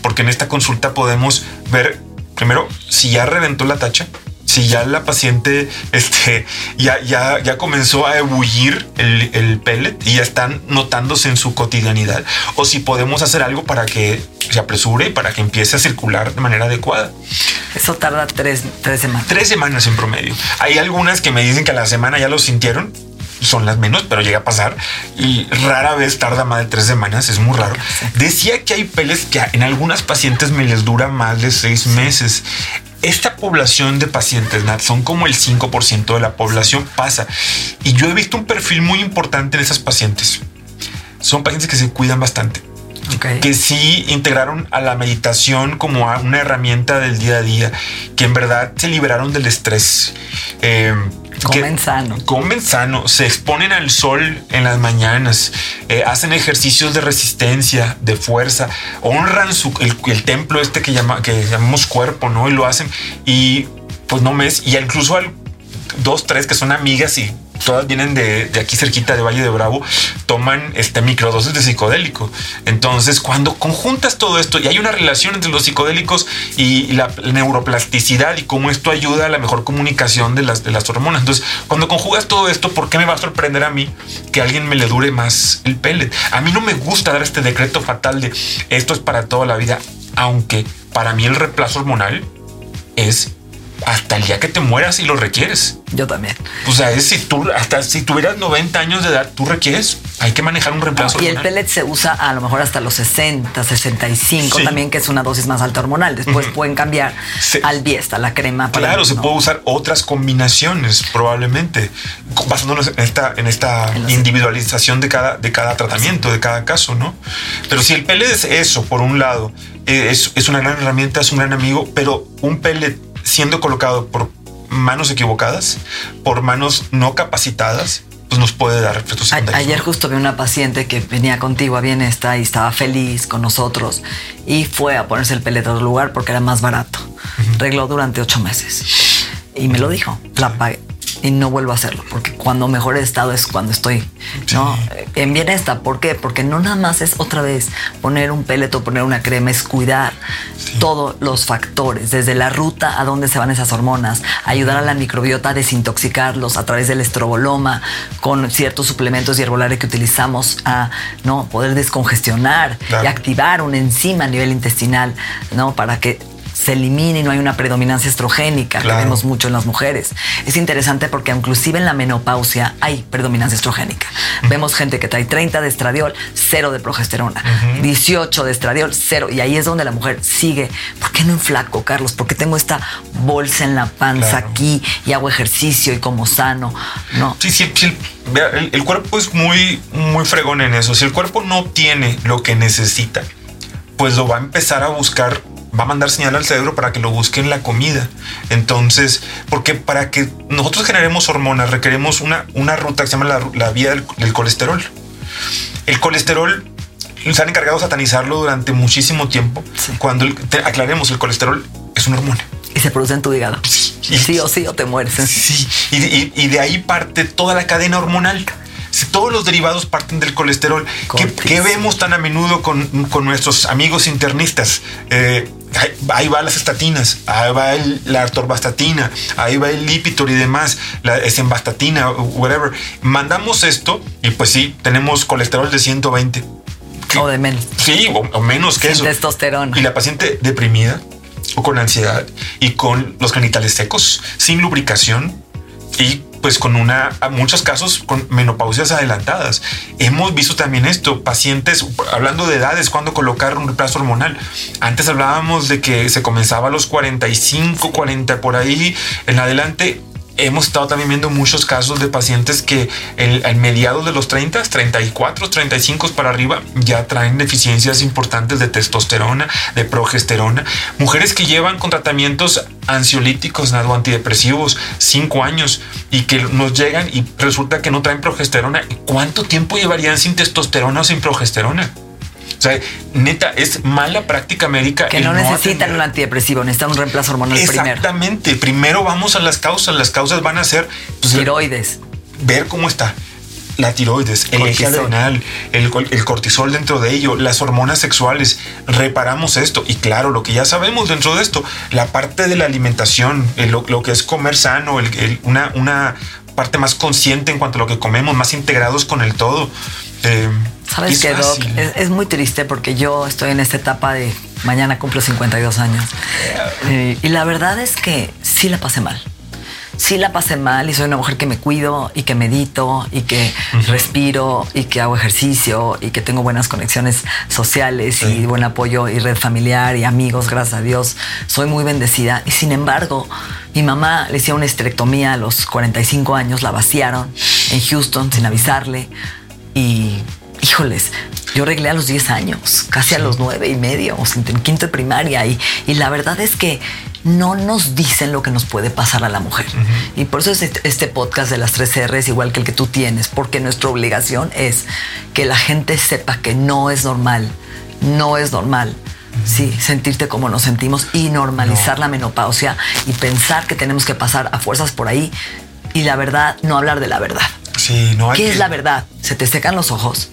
porque 0.02 0.24
en 0.24 0.30
esta 0.30 0.48
consulta 0.48 0.94
podemos 0.94 1.46
ver, 1.72 2.00
primero, 2.36 2.68
si 2.90 3.12
ya 3.12 3.26
reventó 3.26 3.64
la 3.66 3.78
tacha, 3.78 4.08
si 4.52 4.68
ya 4.68 4.84
la 4.84 5.06
paciente 5.06 5.70
este, 5.94 6.46
ya, 6.78 7.02
ya, 7.02 7.40
ya 7.40 7.58
comenzó 7.58 8.06
a 8.06 8.18
ebullir 8.18 8.88
el, 8.98 9.32
el 9.34 9.60
pellet 9.60 9.96
y 10.06 10.16
ya 10.16 10.24
están 10.24 10.62
notándose 10.68 11.30
en 11.30 11.38
su 11.38 11.54
cotidianidad, 11.54 12.24
o 12.56 12.66
si 12.66 12.80
podemos 12.80 13.22
hacer 13.22 13.44
algo 13.44 13.64
para 13.64 13.86
que 13.86 14.22
se 14.52 14.60
apresure 14.60 15.08
y 15.08 15.10
para 15.12 15.32
que 15.32 15.40
empiece 15.40 15.78
a 15.78 15.80
circular 15.80 16.36
de 16.36 16.42
manera 16.42 16.66
adecuada. 16.66 17.12
Eso 17.74 17.96
tarda 17.96 18.28
tres, 18.28 18.64
tres 18.82 19.00
semanas. 19.00 19.28
Tres 19.28 19.48
semanas 19.48 19.88
en 19.88 19.96
promedio. 19.96 20.36
Hay 20.60 20.78
algunas 20.78 21.22
que 21.22 21.32
me 21.32 21.42
dicen 21.44 21.64
que 21.64 21.72
a 21.72 21.74
la 21.74 21.86
semana 21.86 22.20
ya 22.20 22.28
lo 22.28 22.38
sintieron. 22.38 22.94
Son 23.42 23.66
las 23.66 23.78
menos, 23.80 24.06
pero 24.08 24.22
llega 24.22 24.40
a 24.40 24.44
pasar. 24.44 24.78
Y 25.18 25.48
rara 25.66 25.96
vez 25.96 26.20
tarda 26.20 26.44
más 26.44 26.60
de 26.60 26.66
tres 26.66 26.86
semanas. 26.86 27.28
Es 27.30 27.40
muy 27.40 27.58
raro. 27.58 27.76
Decía 28.16 28.64
que 28.64 28.76
hay 28.76 28.84
peles 28.84 29.26
que 29.26 29.42
en 29.54 29.64
algunas 29.64 30.04
pacientes 30.04 30.52
me 30.52 30.64
les 30.64 30.86
dura 30.86 31.08
más 31.08 31.42
de 31.42 31.50
seis 31.50 31.88
meses. 31.88 32.44
Esta 33.02 33.36
población 33.36 34.00
de 34.00 34.08
pacientes, 34.08 34.64
Nat, 34.64 34.82
son 34.82 35.02
como 35.02 35.26
el 35.26 35.34
5% 35.34 36.14
de 36.14 36.20
la 36.20 36.36
población 36.36 36.88
pasa. 36.96 37.28
Y 37.84 37.94
yo 37.94 38.08
he 38.08 38.14
visto 38.14 38.38
un 38.38 38.46
perfil 38.46 38.82
muy 38.82 39.00
importante 39.02 39.58
en 39.58 39.64
esas 39.64 39.80
pacientes. 39.80 40.42
Son 41.20 41.44
pacientes 41.44 41.70
que 41.70 41.76
se 41.76 41.90
cuidan 41.90 42.20
bastante 42.20 42.71
Que 43.20 43.54
sí 43.54 44.06
integraron 44.08 44.68
a 44.72 44.82
la 44.82 44.96
meditación 44.96 45.78
como 45.78 46.10
a 46.10 46.20
una 46.20 46.40
herramienta 46.40 47.00
del 47.00 47.20
día 47.20 47.38
a 47.38 47.42
día, 47.42 47.72
que 48.16 48.26
en 48.26 48.34
verdad 48.34 48.74
se 48.76 48.88
liberaron 48.88 49.34
del 49.34 49.46
estrés. 49.46 50.14
Eh, 50.62 50.96
Comen 51.44 51.80
sano. 51.80 52.18
Comen 52.26 52.62
sano, 52.62 53.08
se 53.08 53.26
exponen 53.26 53.72
al 53.72 53.90
sol 53.90 54.44
en 54.50 54.64
las 54.64 54.78
mañanas, 54.78 55.52
eh, 55.90 56.04
hacen 56.06 56.34
ejercicios 56.34 56.94
de 56.94 57.02
resistencia, 57.02 57.98
de 58.02 58.16
fuerza, 58.16 58.70
honran 59.02 59.54
su, 59.54 59.74
el, 59.80 59.96
el 60.06 60.24
templo 60.24 60.62
este 60.62 60.82
que, 60.82 60.94
llama, 60.94 61.22
que 61.22 61.46
llamamos 61.46 61.88
cuerpo, 61.88 62.30
¿no? 62.30 62.48
Y 62.48 62.52
lo 62.52 62.66
hacen 62.66 62.88
y 63.26 63.68
pues 64.08 64.22
no 64.22 64.34
mes, 64.34 64.62
y 64.66 64.78
incluso 64.78 65.16
al, 65.16 65.32
dos, 66.04 66.28
tres 66.28 66.46
que 66.46 66.54
son 66.54 66.72
amigas 66.72 67.18
y 67.18 67.34
todas 67.66 67.88
vienen 67.88 68.14
de, 68.14 68.46
de 68.46 68.60
aquí 68.60 68.76
cerquita 68.76 69.16
de 69.16 69.22
Valle 69.22 69.42
de 69.42 69.50
Bravo, 69.50 69.82
toman 70.26 70.74
este 70.76 71.02
microdosis 71.02 71.54
de 71.54 71.62
psicodélico. 71.62 72.32
Entonces, 72.66 73.20
cuando 73.20 73.56
conjuntas 73.56 74.18
todo 74.18 74.40
esto 74.40 74.60
y 74.60 74.68
hay 74.68 74.80
una 74.80 74.92
relación 74.92 75.36
entre 75.36 75.52
los 75.52 75.64
psicodélicos 75.64 76.28
y 76.58 76.94
la 76.94 77.10
neuroplasticidad 77.24 78.38
y 78.38 78.44
cómo 78.44 78.72
esto 78.72 78.92
ayuda 78.92 79.26
a 79.26 79.30
la 79.30 79.38
mejor 79.38 79.64
comunicación 79.64 80.36
de 80.36 80.44
las, 80.44 80.64
de 80.64 80.72
las 80.72 80.90
hormonas. 80.90 81.22
Entonces, 81.22 81.46
cuando 81.68 81.88
conjugas 81.88 82.28
todo 82.28 82.50
esto, 82.50 82.72
¿por 82.72 82.90
qué 82.90 82.98
me 82.98 83.06
va 83.06 83.14
a 83.14 83.18
sorprender 83.18 83.64
a 83.64 83.70
mí 83.70 83.90
que 84.32 84.42
alguien 84.42 84.68
me 84.68 84.76
le 84.76 84.88
dure 84.88 85.12
más 85.12 85.62
el 85.64 85.76
pellet? 85.76 86.12
A 86.32 86.42
mí 86.42 86.52
no 86.52 86.62
me 86.62 86.74
gusta 86.74 87.14
dar 87.14 87.22
este 87.22 87.42
decreto 87.42 87.82
fatal 87.82 88.22
de 88.22 88.32
esto 88.70 88.94
es 88.94 89.00
para 89.00 89.28
toda 89.28 89.46
la 89.46 89.58
vida, 89.58 89.80
aunque 90.16 90.66
para 90.94 91.14
mí 91.14 91.26
el 91.26 91.36
reemplazo 91.36 91.80
hormonal 91.80 92.24
es 92.96 93.32
hasta 93.86 94.16
el 94.18 94.24
día 94.24 94.40
que 94.40 94.48
te 94.48 94.60
mueras 94.60 95.00
y 95.00 95.04
lo 95.06 95.16
requieres. 95.16 95.78
Yo 95.94 96.08
también. 96.08 96.36
O 96.68 96.72
sea, 96.72 96.92
es 96.92 97.06
si 97.10 97.18
tú, 97.20 97.50
hasta 97.56 97.84
si 97.84 98.04
tuvieras 98.04 98.38
90 98.38 98.80
años 98.80 99.04
de 99.04 99.10
edad, 99.10 99.30
tú 99.36 99.46
requieres, 99.46 99.98
hay 100.20 100.32
que 100.32 100.42
manejar 100.42 100.72
un 100.74 100.82
reemplazo. 100.82 101.22
y 101.22 101.28
el 101.28 101.42
pellet 101.42 101.68
se 101.68 101.84
usa 101.84 102.14
a 102.14 102.34
lo 102.34 102.42
mejor 102.42 102.62
hasta 102.62 102.80
los 102.80 102.94
60, 102.94 103.64
65 103.64 104.58
Sí. 104.60 104.64
también, 104.64 104.90
que 104.90 105.00
es 105.00 105.10
una 105.10 105.24
dosis 105.24 105.48
más 105.48 105.62
alta 105.62 105.80
hormonal. 105.82 106.16
Después 106.16 106.48
pueden 106.48 106.76
cambiar 106.76 107.14
Sí. 107.42 107.60
al 107.64 107.82
Biesta, 107.82 108.18
la 108.20 108.34
crema. 108.34 108.72
para- 108.72 108.88
Claro, 108.88 109.06
se 109.06 109.16
puede 109.16 109.36
usar 109.36 109.62
otras 109.66 110.04
combinaciones, 110.04 111.04
probablemente, 111.12 111.90
basándonos 112.48 112.88
en 112.88 113.00
esta, 113.00 113.34
en 113.36 113.48
esta 113.48 113.92
En 113.96 114.10
individualización 114.10 115.00
de 115.02 115.10
cada, 115.10 115.38
de 115.38 115.52
cada 115.52 115.76
tratamiento, 115.76 116.32
de 116.32 116.40
cada 116.40 116.64
caso, 116.66 116.96
¿no? 116.96 117.14
Pero 117.70 117.82
si 117.82 117.94
el 117.94 118.06
pellet 118.06 118.30
es 118.32 118.46
eso, 118.46 118.84
por 118.86 119.02
un 119.02 119.20
lado, 119.20 119.52
eh, 119.88 120.08
es, 120.12 120.32
es 120.36 120.48
una 120.50 120.60
gran 120.60 120.74
herramienta, 120.82 121.22
es 121.22 121.32
un 121.32 121.40
gran 121.40 121.54
amigo, 121.54 121.90
pero 121.94 122.28
un 122.42 122.60
pellet 122.62 122.98
siendo 123.24 123.60
colocado 123.60 124.08
por 124.08 124.30
manos 124.70 125.12
equivocadas, 125.12 125.78
por 126.24 126.42
manos 126.42 126.86
no 126.92 127.14
capacitadas, 127.16 128.04
pues 128.30 128.40
nos 128.40 128.54
puede 128.54 128.80
dar 128.80 128.96
efectos 128.96 129.28
secundarios. 129.28 129.62
Ayer 129.62 129.80
justo 129.80 130.08
vi 130.08 130.16
una 130.16 130.38
paciente 130.38 130.88
que 130.88 131.02
venía 131.02 131.38
contigo 131.38 131.76
a 131.76 131.82
Bienesta 131.82 132.38
y 132.38 132.42
estaba 132.42 132.72
feliz 132.72 133.28
con 133.28 133.42
nosotros 133.42 134.02
y 134.48 134.64
fue 134.64 134.96
a 134.96 135.08
ponerse 135.08 135.34
el 135.34 135.42
pellet 135.42 135.68
a 135.68 135.74
otro 135.74 135.84
lugar 135.84 136.14
porque 136.14 136.32
era 136.32 136.40
más 136.40 136.62
barato. 136.62 137.00
Regló 137.58 137.88
durante 137.88 138.22
ocho 138.22 138.40
meses 138.40 139.28
y 139.54 139.68
me 139.68 139.80
lo 139.80 139.90
dijo. 139.90 140.18
La 140.38 140.54
pagué 140.54 140.80
y 141.22 141.32
no 141.32 141.50
vuelvo 141.50 141.72
a 141.72 141.76
hacerlo 141.76 142.04
porque 142.10 142.34
cuando 142.34 142.68
mejor 142.68 142.98
he 142.98 143.02
estado 143.02 143.32
es 143.32 143.48
cuando 143.48 143.72
estoy 143.72 144.04
¿no? 144.54 144.78
en 145.16 145.34
Bienesta. 145.34 145.80
¿Por 145.80 146.00
qué? 146.00 146.16
Porque 146.16 146.44
no 146.44 146.60
nada 146.60 146.76
más 146.76 147.02
es 147.02 147.16
otra 147.18 147.42
vez 147.42 147.70
poner 148.02 148.32
un 148.32 148.44
pellet 148.44 148.74
o 148.76 148.84
poner 148.84 149.04
una 149.04 149.22
crema, 149.22 149.52
es 149.52 149.64
cuidar 149.64 150.14
todos 150.80 151.16
los 151.20 151.46
factores, 151.46 152.12
desde 152.12 152.36
la 152.36 152.50
ruta 152.50 153.00
a 153.00 153.06
dónde 153.06 153.28
se 153.28 153.40
van 153.40 153.52
esas 153.52 153.72
hormonas, 153.72 154.24
ayudar 154.46 154.78
a 154.78 154.82
la 154.82 154.94
microbiota 154.94 155.50
a 155.50 155.54
desintoxicarlos 155.54 156.58
a 156.58 156.66
través 156.66 156.88
del 156.88 157.02
estroboloma 157.02 157.82
con 158.20 158.50
ciertos 158.50 158.88
suplementos 158.88 159.40
y 159.40 159.44
que 159.78 159.86
utilizamos 159.86 160.58
a 160.66 160.90
no 161.24 161.46
poder 161.46 161.76
descongestionar 161.76 162.78
Claro. 162.88 163.04
y 163.04 163.08
activar 163.08 163.62
una 163.62 163.78
enzima 163.78 164.26
a 164.26 164.28
nivel 164.28 164.52
intestinal, 164.52 165.14
¿no? 165.56 165.74
Para 165.76 166.00
que 166.00 166.20
se 166.54 166.74
elimina 166.74 167.20
y 167.20 167.24
no 167.24 167.32
hay 167.32 167.40
una 167.40 167.56
predominancia 167.58 168.10
estrogénica 168.10 168.80
Claro. 168.82 169.00
que 169.00 169.04
vemos 169.06 169.24
mucho 169.24 169.48
en 169.48 169.54
las 169.54 169.66
mujeres. 169.66 170.10
Es 170.46 170.58
interesante 170.58 171.08
porque 171.08 171.32
inclusive 171.32 171.80
en 171.80 171.86
la 171.86 171.94
menopausia 171.94 172.76
hay 172.82 173.04
predominancia 173.10 173.56
estrogénica. 173.56 174.08
Vemos 174.50 174.76
gente 174.76 175.00
que 175.00 175.08
trae 175.08 175.26
30 175.26 175.62
de 175.62 175.68
estradiol, 175.68 176.14
cero 176.34 176.72
de 176.72 176.80
progesterona, 176.80 177.44
18 177.82 178.44
de 178.44 178.52
estradiol, 178.52 178.94
cero. 178.94 179.28
Y 179.32 179.40
ahí 179.42 179.56
es 179.58 179.66
donde 179.66 179.84
la 179.84 179.92
mujer 179.92 180.20
sigue. 180.22 180.70
¿Por 181.00 181.12
qué 181.12 181.24
no 181.24 181.34
enflaco, 181.34 181.84
Carlos? 181.84 182.14
¿Por 182.14 182.28
qué 182.28 182.36
tengo 182.36 182.58
esta 182.58 182.80
bolsa 183.24 183.64
en 183.64 183.76
la 183.76 183.86
panza 183.88 184.30
Claro. 184.42 184.48
aquí 184.50 184.82
y 185.06 185.14
hago 185.14 185.30
ejercicio 185.30 185.94
y 185.94 186.00
como 186.00 186.26
sano? 186.26 186.74
No. 187.18 187.36
Sí, 187.40 187.52
sí, 187.52 187.72
sí, 187.76 187.96
el, 188.54 188.70
el 188.74 188.84
cuerpo 188.84 189.18
es 189.20 189.34
muy, 189.34 189.82
muy 189.94 190.26
fregón 190.26 190.62
en 190.62 190.74
eso. 190.74 190.96
Si 190.96 191.06
el 191.06 191.12
cuerpo 191.12 191.42
no 191.44 191.60
obtiene 191.60 192.18
lo 192.24 192.44
que 192.44 192.56
necesita, 192.56 193.22
pues 194.02 194.18
lo 194.18 194.28
va 194.28 194.38
a 194.38 194.40
empezar 194.40 194.82
a 194.82 194.88
buscar, 194.88 195.44
va 195.80 195.84
a 195.84 195.86
mandar 195.86 196.10
señal 196.10 196.36
al 196.36 196.44
cerebro 196.44 196.74
para 196.74 196.92
que 196.92 197.00
lo 197.00 197.12
busque 197.12 197.40
en 197.40 197.52
la 197.52 197.62
comida. 197.62 198.10
Entonces, 198.50 199.22
porque 199.48 199.76
para 199.76 200.10
que 200.10 200.28
nosotros 200.50 200.88
generemos 200.88 201.30
hormonas 201.30 201.70
requerimos 201.70 202.20
una, 202.20 202.46
una 202.56 202.76
ruta 202.76 203.04
que 203.04 203.08
se 203.08 203.12
llama 203.12 203.26
la, 203.26 203.48
la 203.54 203.70
vía 203.70 203.92
del, 203.92 204.04
del 204.18 204.34
colesterol. 204.34 204.84
El 205.86 206.00
colesterol 206.00 206.66
se 207.32 207.42
han 207.44 207.50
encargado 207.50 207.78
de 207.78 207.84
satanizarlo 207.84 208.38
durante 208.40 208.72
muchísimo 208.72 209.28
tiempo. 209.30 209.64
Sí. 209.78 209.92
Cuando 210.00 210.26
te- 210.50 210.64
aclaremos, 210.66 211.12
el 211.12 211.20
colesterol 211.20 211.64
es 211.96 212.08
una 212.08 212.18
hormona. 212.18 212.44
Y 212.74 212.80
se 212.80 212.90
produce 212.90 213.14
en 213.14 213.22
tu 213.22 213.32
hígado. 213.36 213.60
Sí. 213.64 214.18
Sí 214.18 214.40
o 214.40 214.48
sí 214.48 214.66
o 214.66 214.74
te 214.74 214.86
mueres. 214.86 215.14
Sí, 215.30 215.68
y, 215.92 216.00
de- 216.00 216.08
y- 216.08 216.34
y 216.36 216.48
de 216.48 216.60
ahí 216.60 216.80
parte 216.80 217.24
toda 217.26 217.54
la 217.54 217.68
cadena 217.68 218.00
hormonal. 218.00 218.44
Si 218.92 219.06
todos 219.08 219.32
los 219.34 219.46
derivados 219.46 219.86
parten 219.86 220.20
del 220.20 220.34
colesterol, 220.34 220.86
¿qué, 220.86 221.08
Cortis. 221.08 221.34
qué 221.42 221.62
vemos 221.62 221.98
tan 221.98 222.14
a 222.14 222.18
menudo 222.18 222.62
con, 222.62 222.86
con 223.10 223.26
nuestros 223.26 223.66
amigos 223.66 224.06
internistas? 224.08 224.82
Eh, 225.10 225.50
ahí, 226.10 226.28
va 226.28 226.42
las 226.42 226.58
estatinas, 226.58 227.20
ahí 227.26 227.52
va 227.54 227.74
el- 227.74 228.02
la 228.06 228.24
atorvastatina, 228.24 229.10
ahí 229.38 229.58
va 229.58 229.70
el 229.70 229.86
Lipitor 229.86 230.30
y 230.30 230.34
demás, 230.34 230.78
la 231.04 231.18
esemvastatina, 231.18 232.12
whatever. 232.12 232.72
Mandamos 233.02 233.64
esto 233.64 234.02
y 234.22 234.32
pues 234.32 234.50
sí, 234.50 234.76
tenemos 234.82 235.24
colesterol 235.26 235.72
de 235.72 235.80
120. 235.80 236.44
O 237.18 237.28
de 237.28 237.38
menos. 237.38 237.66
Sí, 237.78 238.08
o, 238.14 238.20
o 238.20 238.42
menos 238.42 238.78
que 238.80 238.88
Sin 238.88 238.96
eso. 238.96 239.04
testosterona. 239.06 239.78
Y 239.78 239.82
la 239.82 239.94
paciente 239.94 240.38
deprimida 240.42 241.02
o 241.56 241.64
con 241.64 241.78
ansiedad 241.78 242.26
y 242.60 242.72
con 242.72 243.16
los 243.20 243.34
genitales 243.34 243.74
secos, 243.74 244.22
sin 244.38 244.62
lubricación 244.62 245.36
y 246.00 246.22
pues 246.42 246.60
con 246.60 246.76
una, 246.76 247.12
muchos 247.32 247.62
casos 247.62 248.00
con 248.06 248.28
menopausias 248.30 248.92
adelantadas. 248.92 249.62
Hemos 250.00 250.34
visto 250.34 250.56
también 250.56 250.86
esto, 250.86 251.24
pacientes, 251.24 251.86
hablando 252.12 252.48
de 252.48 252.58
edades, 252.58 252.90
cuando 252.90 253.14
colocar 253.14 253.58
un 253.58 253.66
reemplazo 253.66 254.00
hormonal. 254.00 254.38
Antes 254.80 255.08
hablábamos 255.08 255.68
de 255.68 255.82
que 255.82 256.10
se 256.10 256.22
comenzaba 256.22 256.68
a 256.68 256.72
los 256.72 256.88
45, 256.88 257.92
40 257.92 258.42
por 258.42 258.56
ahí 258.56 258.96
en 259.28 259.40
adelante. 259.40 260.02
Hemos 260.38 260.68
estado 260.68 260.88
también 260.88 261.10
viendo 261.10 261.30
muchos 261.30 261.66
casos 261.66 262.00
de 262.00 262.08
pacientes 262.08 262.62
que 262.62 262.90
al 263.44 263.56
mediados 263.58 264.06
de 264.06 264.12
los 264.12 264.28
30, 264.28 264.64
34, 264.64 265.50
35 265.50 266.10
para 266.10 266.30
arriba 266.30 266.62
ya 266.76 267.06
traen 267.08 267.38
deficiencias 267.38 268.02
importantes 268.02 268.60
de 268.60 268.68
testosterona, 268.68 269.48
de 269.76 269.86
progesterona. 269.86 270.66
Mujeres 270.98 271.34
que 271.34 271.46
llevan 271.46 271.78
con 271.78 271.90
tratamientos 271.90 272.66
ansiolíticos 272.88 273.72
o 273.74 273.94
antidepresivos 273.94 274.78
cinco 274.98 275.44
años 275.44 275.82
y 276.10 276.22
que 276.24 276.42
nos 276.44 276.74
llegan 276.74 277.10
y 277.14 277.26
resulta 277.38 277.82
que 277.82 277.92
no 277.92 278.02
traen 278.02 278.22
progesterona. 278.22 278.84
¿Cuánto 279.06 279.44
tiempo 279.44 279.78
llevarían 279.78 280.18
sin 280.18 280.36
testosterona 280.36 281.02
o 281.02 281.04
sin 281.04 281.22
progesterona? 281.22 281.92
O 282.62 282.64
sea, 282.64 282.80
neta, 283.16 283.50
es 283.56 283.84
mala 283.84 284.28
práctica 284.28 284.68
médica. 284.68 285.10
Que 285.10 285.20
no 285.20 285.34
necesitan 285.34 285.90
atender- 285.90 285.96
un 285.96 286.02
antidepresivo, 286.02 286.64
necesitan 286.64 286.92
un 286.92 286.98
reemplazo 286.98 287.32
hormonal 287.32 287.58
primero. 287.58 287.82
Exactamente. 287.88 288.56
Primero 288.56 289.04
vamos 289.04 289.36
a 289.36 289.40
las 289.40 289.58
causas. 289.58 289.96
Las 289.96 290.12
causas 290.12 290.44
van 290.44 290.60
a 290.60 290.64
ser 290.64 290.88
pues, 291.22 291.34
Tiroides. 291.34 291.98
ver 292.44 292.68
cómo 292.68 292.88
está 292.88 293.16
la 293.78 293.96
tiroides, 293.96 294.46
el 294.52 294.62
eje 294.68 294.86
adrenal, 294.86 295.42
el, 295.72 295.90
el 296.12 296.26
cortisol 296.26 296.72
dentro 296.72 297.00
de 297.00 297.10
ello, 297.16 297.36
las 297.36 297.64
hormonas 297.64 297.98
sexuales. 297.98 298.60
Reparamos 298.86 299.58
esto. 299.58 299.84
Y 299.88 299.96
claro, 299.96 300.30
lo 300.30 300.44
que 300.44 300.54
ya 300.54 300.66
sabemos 300.66 301.10
dentro 301.10 301.34
de 301.36 301.42
esto, 301.42 301.64
la 301.90 302.06
parte 302.08 302.48
de 302.48 302.56
la 302.58 302.66
alimentación, 302.66 303.44
el- 303.58 303.72
lo, 303.72 303.84
lo 303.88 304.04
que 304.04 304.12
es 304.12 304.22
comer 304.22 304.56
sano, 304.56 305.00
el- 305.00 305.18
el- 305.18 305.40
una, 305.42 305.72
una 305.74 306.14
parte 306.54 306.78
más 306.78 306.94
consciente 306.94 307.52
en 307.52 307.58
cuanto 307.58 307.80
a 307.80 307.80
lo 307.80 307.88
que 307.88 307.98
comemos, 307.98 308.36
más 308.36 308.54
integrados 308.54 309.06
con 309.06 309.22
el 309.24 309.34
todo. 309.34 309.72
Eh, 310.24 310.50
¿Sabes 310.88 311.14
es 311.14 311.22
qué, 311.22 311.34
Doc? 311.34 311.60
es 311.96 312.10
muy 312.10 312.26
triste 312.26 312.66
porque 312.66 312.96
yo 312.96 313.26
estoy 313.26 313.52
en 313.52 313.60
esta 313.60 313.78
etapa 313.78 314.14
de 314.14 314.34
mañana 314.64 315.00
cumplo 315.00 315.22
52 315.22 315.80
años. 315.80 316.06
Eh, 316.88 317.18
y 317.22 317.30
la 317.30 317.44
verdad 317.44 317.80
es 317.80 317.96
que 317.96 318.34
sí 318.42 318.70
la 318.70 318.78
pasé 318.78 319.02
mal. 319.02 319.22
Sí 319.98 320.18
la 320.18 320.32
pasé 320.32 320.58
mal 320.58 320.90
y 320.90 320.96
soy 320.96 321.06
una 321.06 321.18
mujer 321.18 321.38
que 321.38 321.46
me 321.46 321.58
cuido 321.58 322.12
y 322.16 322.24
que 322.24 322.34
medito 322.34 323.08
y 323.12 323.22
que 323.22 323.54
respiro 323.88 324.68
y 324.74 324.86
que 324.86 325.00
hago 325.00 325.16
ejercicio 325.16 325.98
y 326.02 326.10
que 326.10 326.22
tengo 326.22 326.42
buenas 326.42 326.68
conexiones 326.68 327.24
sociales 327.50 328.24
y 328.24 328.48
buen 328.48 328.64
apoyo 328.64 329.08
y 329.08 329.20
red 329.20 329.36
familiar 329.36 329.96
y 329.98 330.04
amigos, 330.04 330.50
gracias 330.50 330.80
a 330.80 330.82
Dios. 330.82 331.18
Soy 331.46 331.68
muy 331.68 331.84
bendecida 331.84 332.42
y 332.48 332.52
sin 332.52 332.72
embargo 332.72 333.30
mi 333.76 333.84
mamá 333.84 334.28
le 334.32 334.38
hicieron 334.38 334.58
una 334.58 334.66
esterectomía 334.66 335.34
a 335.34 335.38
los 335.38 335.68
45 335.68 336.36
años, 336.36 336.64
la 336.64 336.72
vaciaron 336.72 337.32
en 337.72 337.80
Houston 337.80 338.34
sin 338.34 338.48
avisarle 338.48 339.08
y 339.74 340.18
híjoles, 340.62 341.12
yo 341.56 341.64
arreglé 341.64 341.90
a 341.90 341.94
los 341.94 342.08
10 342.08 342.30
años, 342.30 342.86
casi 342.90 343.16
a 343.16 343.20
los 343.20 343.40
9 343.40 343.68
y 343.68 343.76
medio, 343.76 344.16
o 344.18 344.26
sea, 344.26 344.42
en 344.46 344.60
quinto 344.62 344.86
de 344.86 344.92
primaria. 344.92 345.46
Y, 345.46 345.60
y 345.88 345.96
la 345.96 346.10
verdad 346.10 346.40
es 346.40 346.56
que 346.56 346.80
no 347.24 347.56
nos 347.56 347.96
dicen 347.96 348.32
lo 348.32 348.42
que 348.42 348.52
nos 348.52 348.66
puede 348.66 348.90
pasar 348.90 349.24
a 349.24 349.30
la 349.30 349.40
mujer. 349.40 349.68
Y 350.16 350.26
por 350.26 350.40
eso 350.40 350.52
es 350.52 350.62
este, 350.62 350.88
este 350.88 351.08
podcast 351.08 351.52
de 351.52 351.58
las 351.58 351.74
tres 351.74 351.96
R's 351.96 352.28
igual 352.28 352.52
que 352.52 352.62
el 352.62 352.66
que 352.66 352.72
tú 352.72 352.88
tienes, 352.88 353.28
porque 353.28 353.60
nuestra 353.60 353.90
obligación 353.90 354.52
es 354.56 354.86
que 355.34 355.46
la 355.46 355.56
gente 355.56 355.98
sepa 355.98 356.38
que 356.38 356.56
no 356.56 356.90
es 356.90 357.04
normal, 357.04 357.50
no 358.02 358.38
es 358.38 358.52
normal. 358.52 358.96
Sí, 359.46 359.72
sentirte 359.80 360.28
como 360.28 360.50
nos 360.50 360.64
sentimos 360.64 361.08
y 361.14 361.30
normalizar 361.30 362.00
la 362.00 362.10
menopausia 362.10 362.76
y 363.08 363.14
pensar 363.14 363.66
que 363.66 363.76
tenemos 363.76 364.04
que 364.04 364.14
pasar 364.14 364.50
a 364.52 364.60
fuerzas 364.60 364.92
por 364.92 365.08
ahí 365.08 365.32
y 365.94 366.04
la 366.04 366.16
verdad, 366.18 366.58
no 366.64 366.78
hablar 366.78 367.00
de 367.00 367.08
la 367.08 367.20
verdad. 367.20 367.48
Sí, 367.82 368.14
no 368.16 368.30
hay 368.32 368.38
¿Qué 368.38 368.44
que- 368.44 368.52
es 368.52 368.58
la 368.58 368.68
verdad? 368.68 369.06
Se 369.22 369.36
te 369.36 369.48
secan 369.48 369.76
los 369.76 369.90
ojos, 369.92 370.30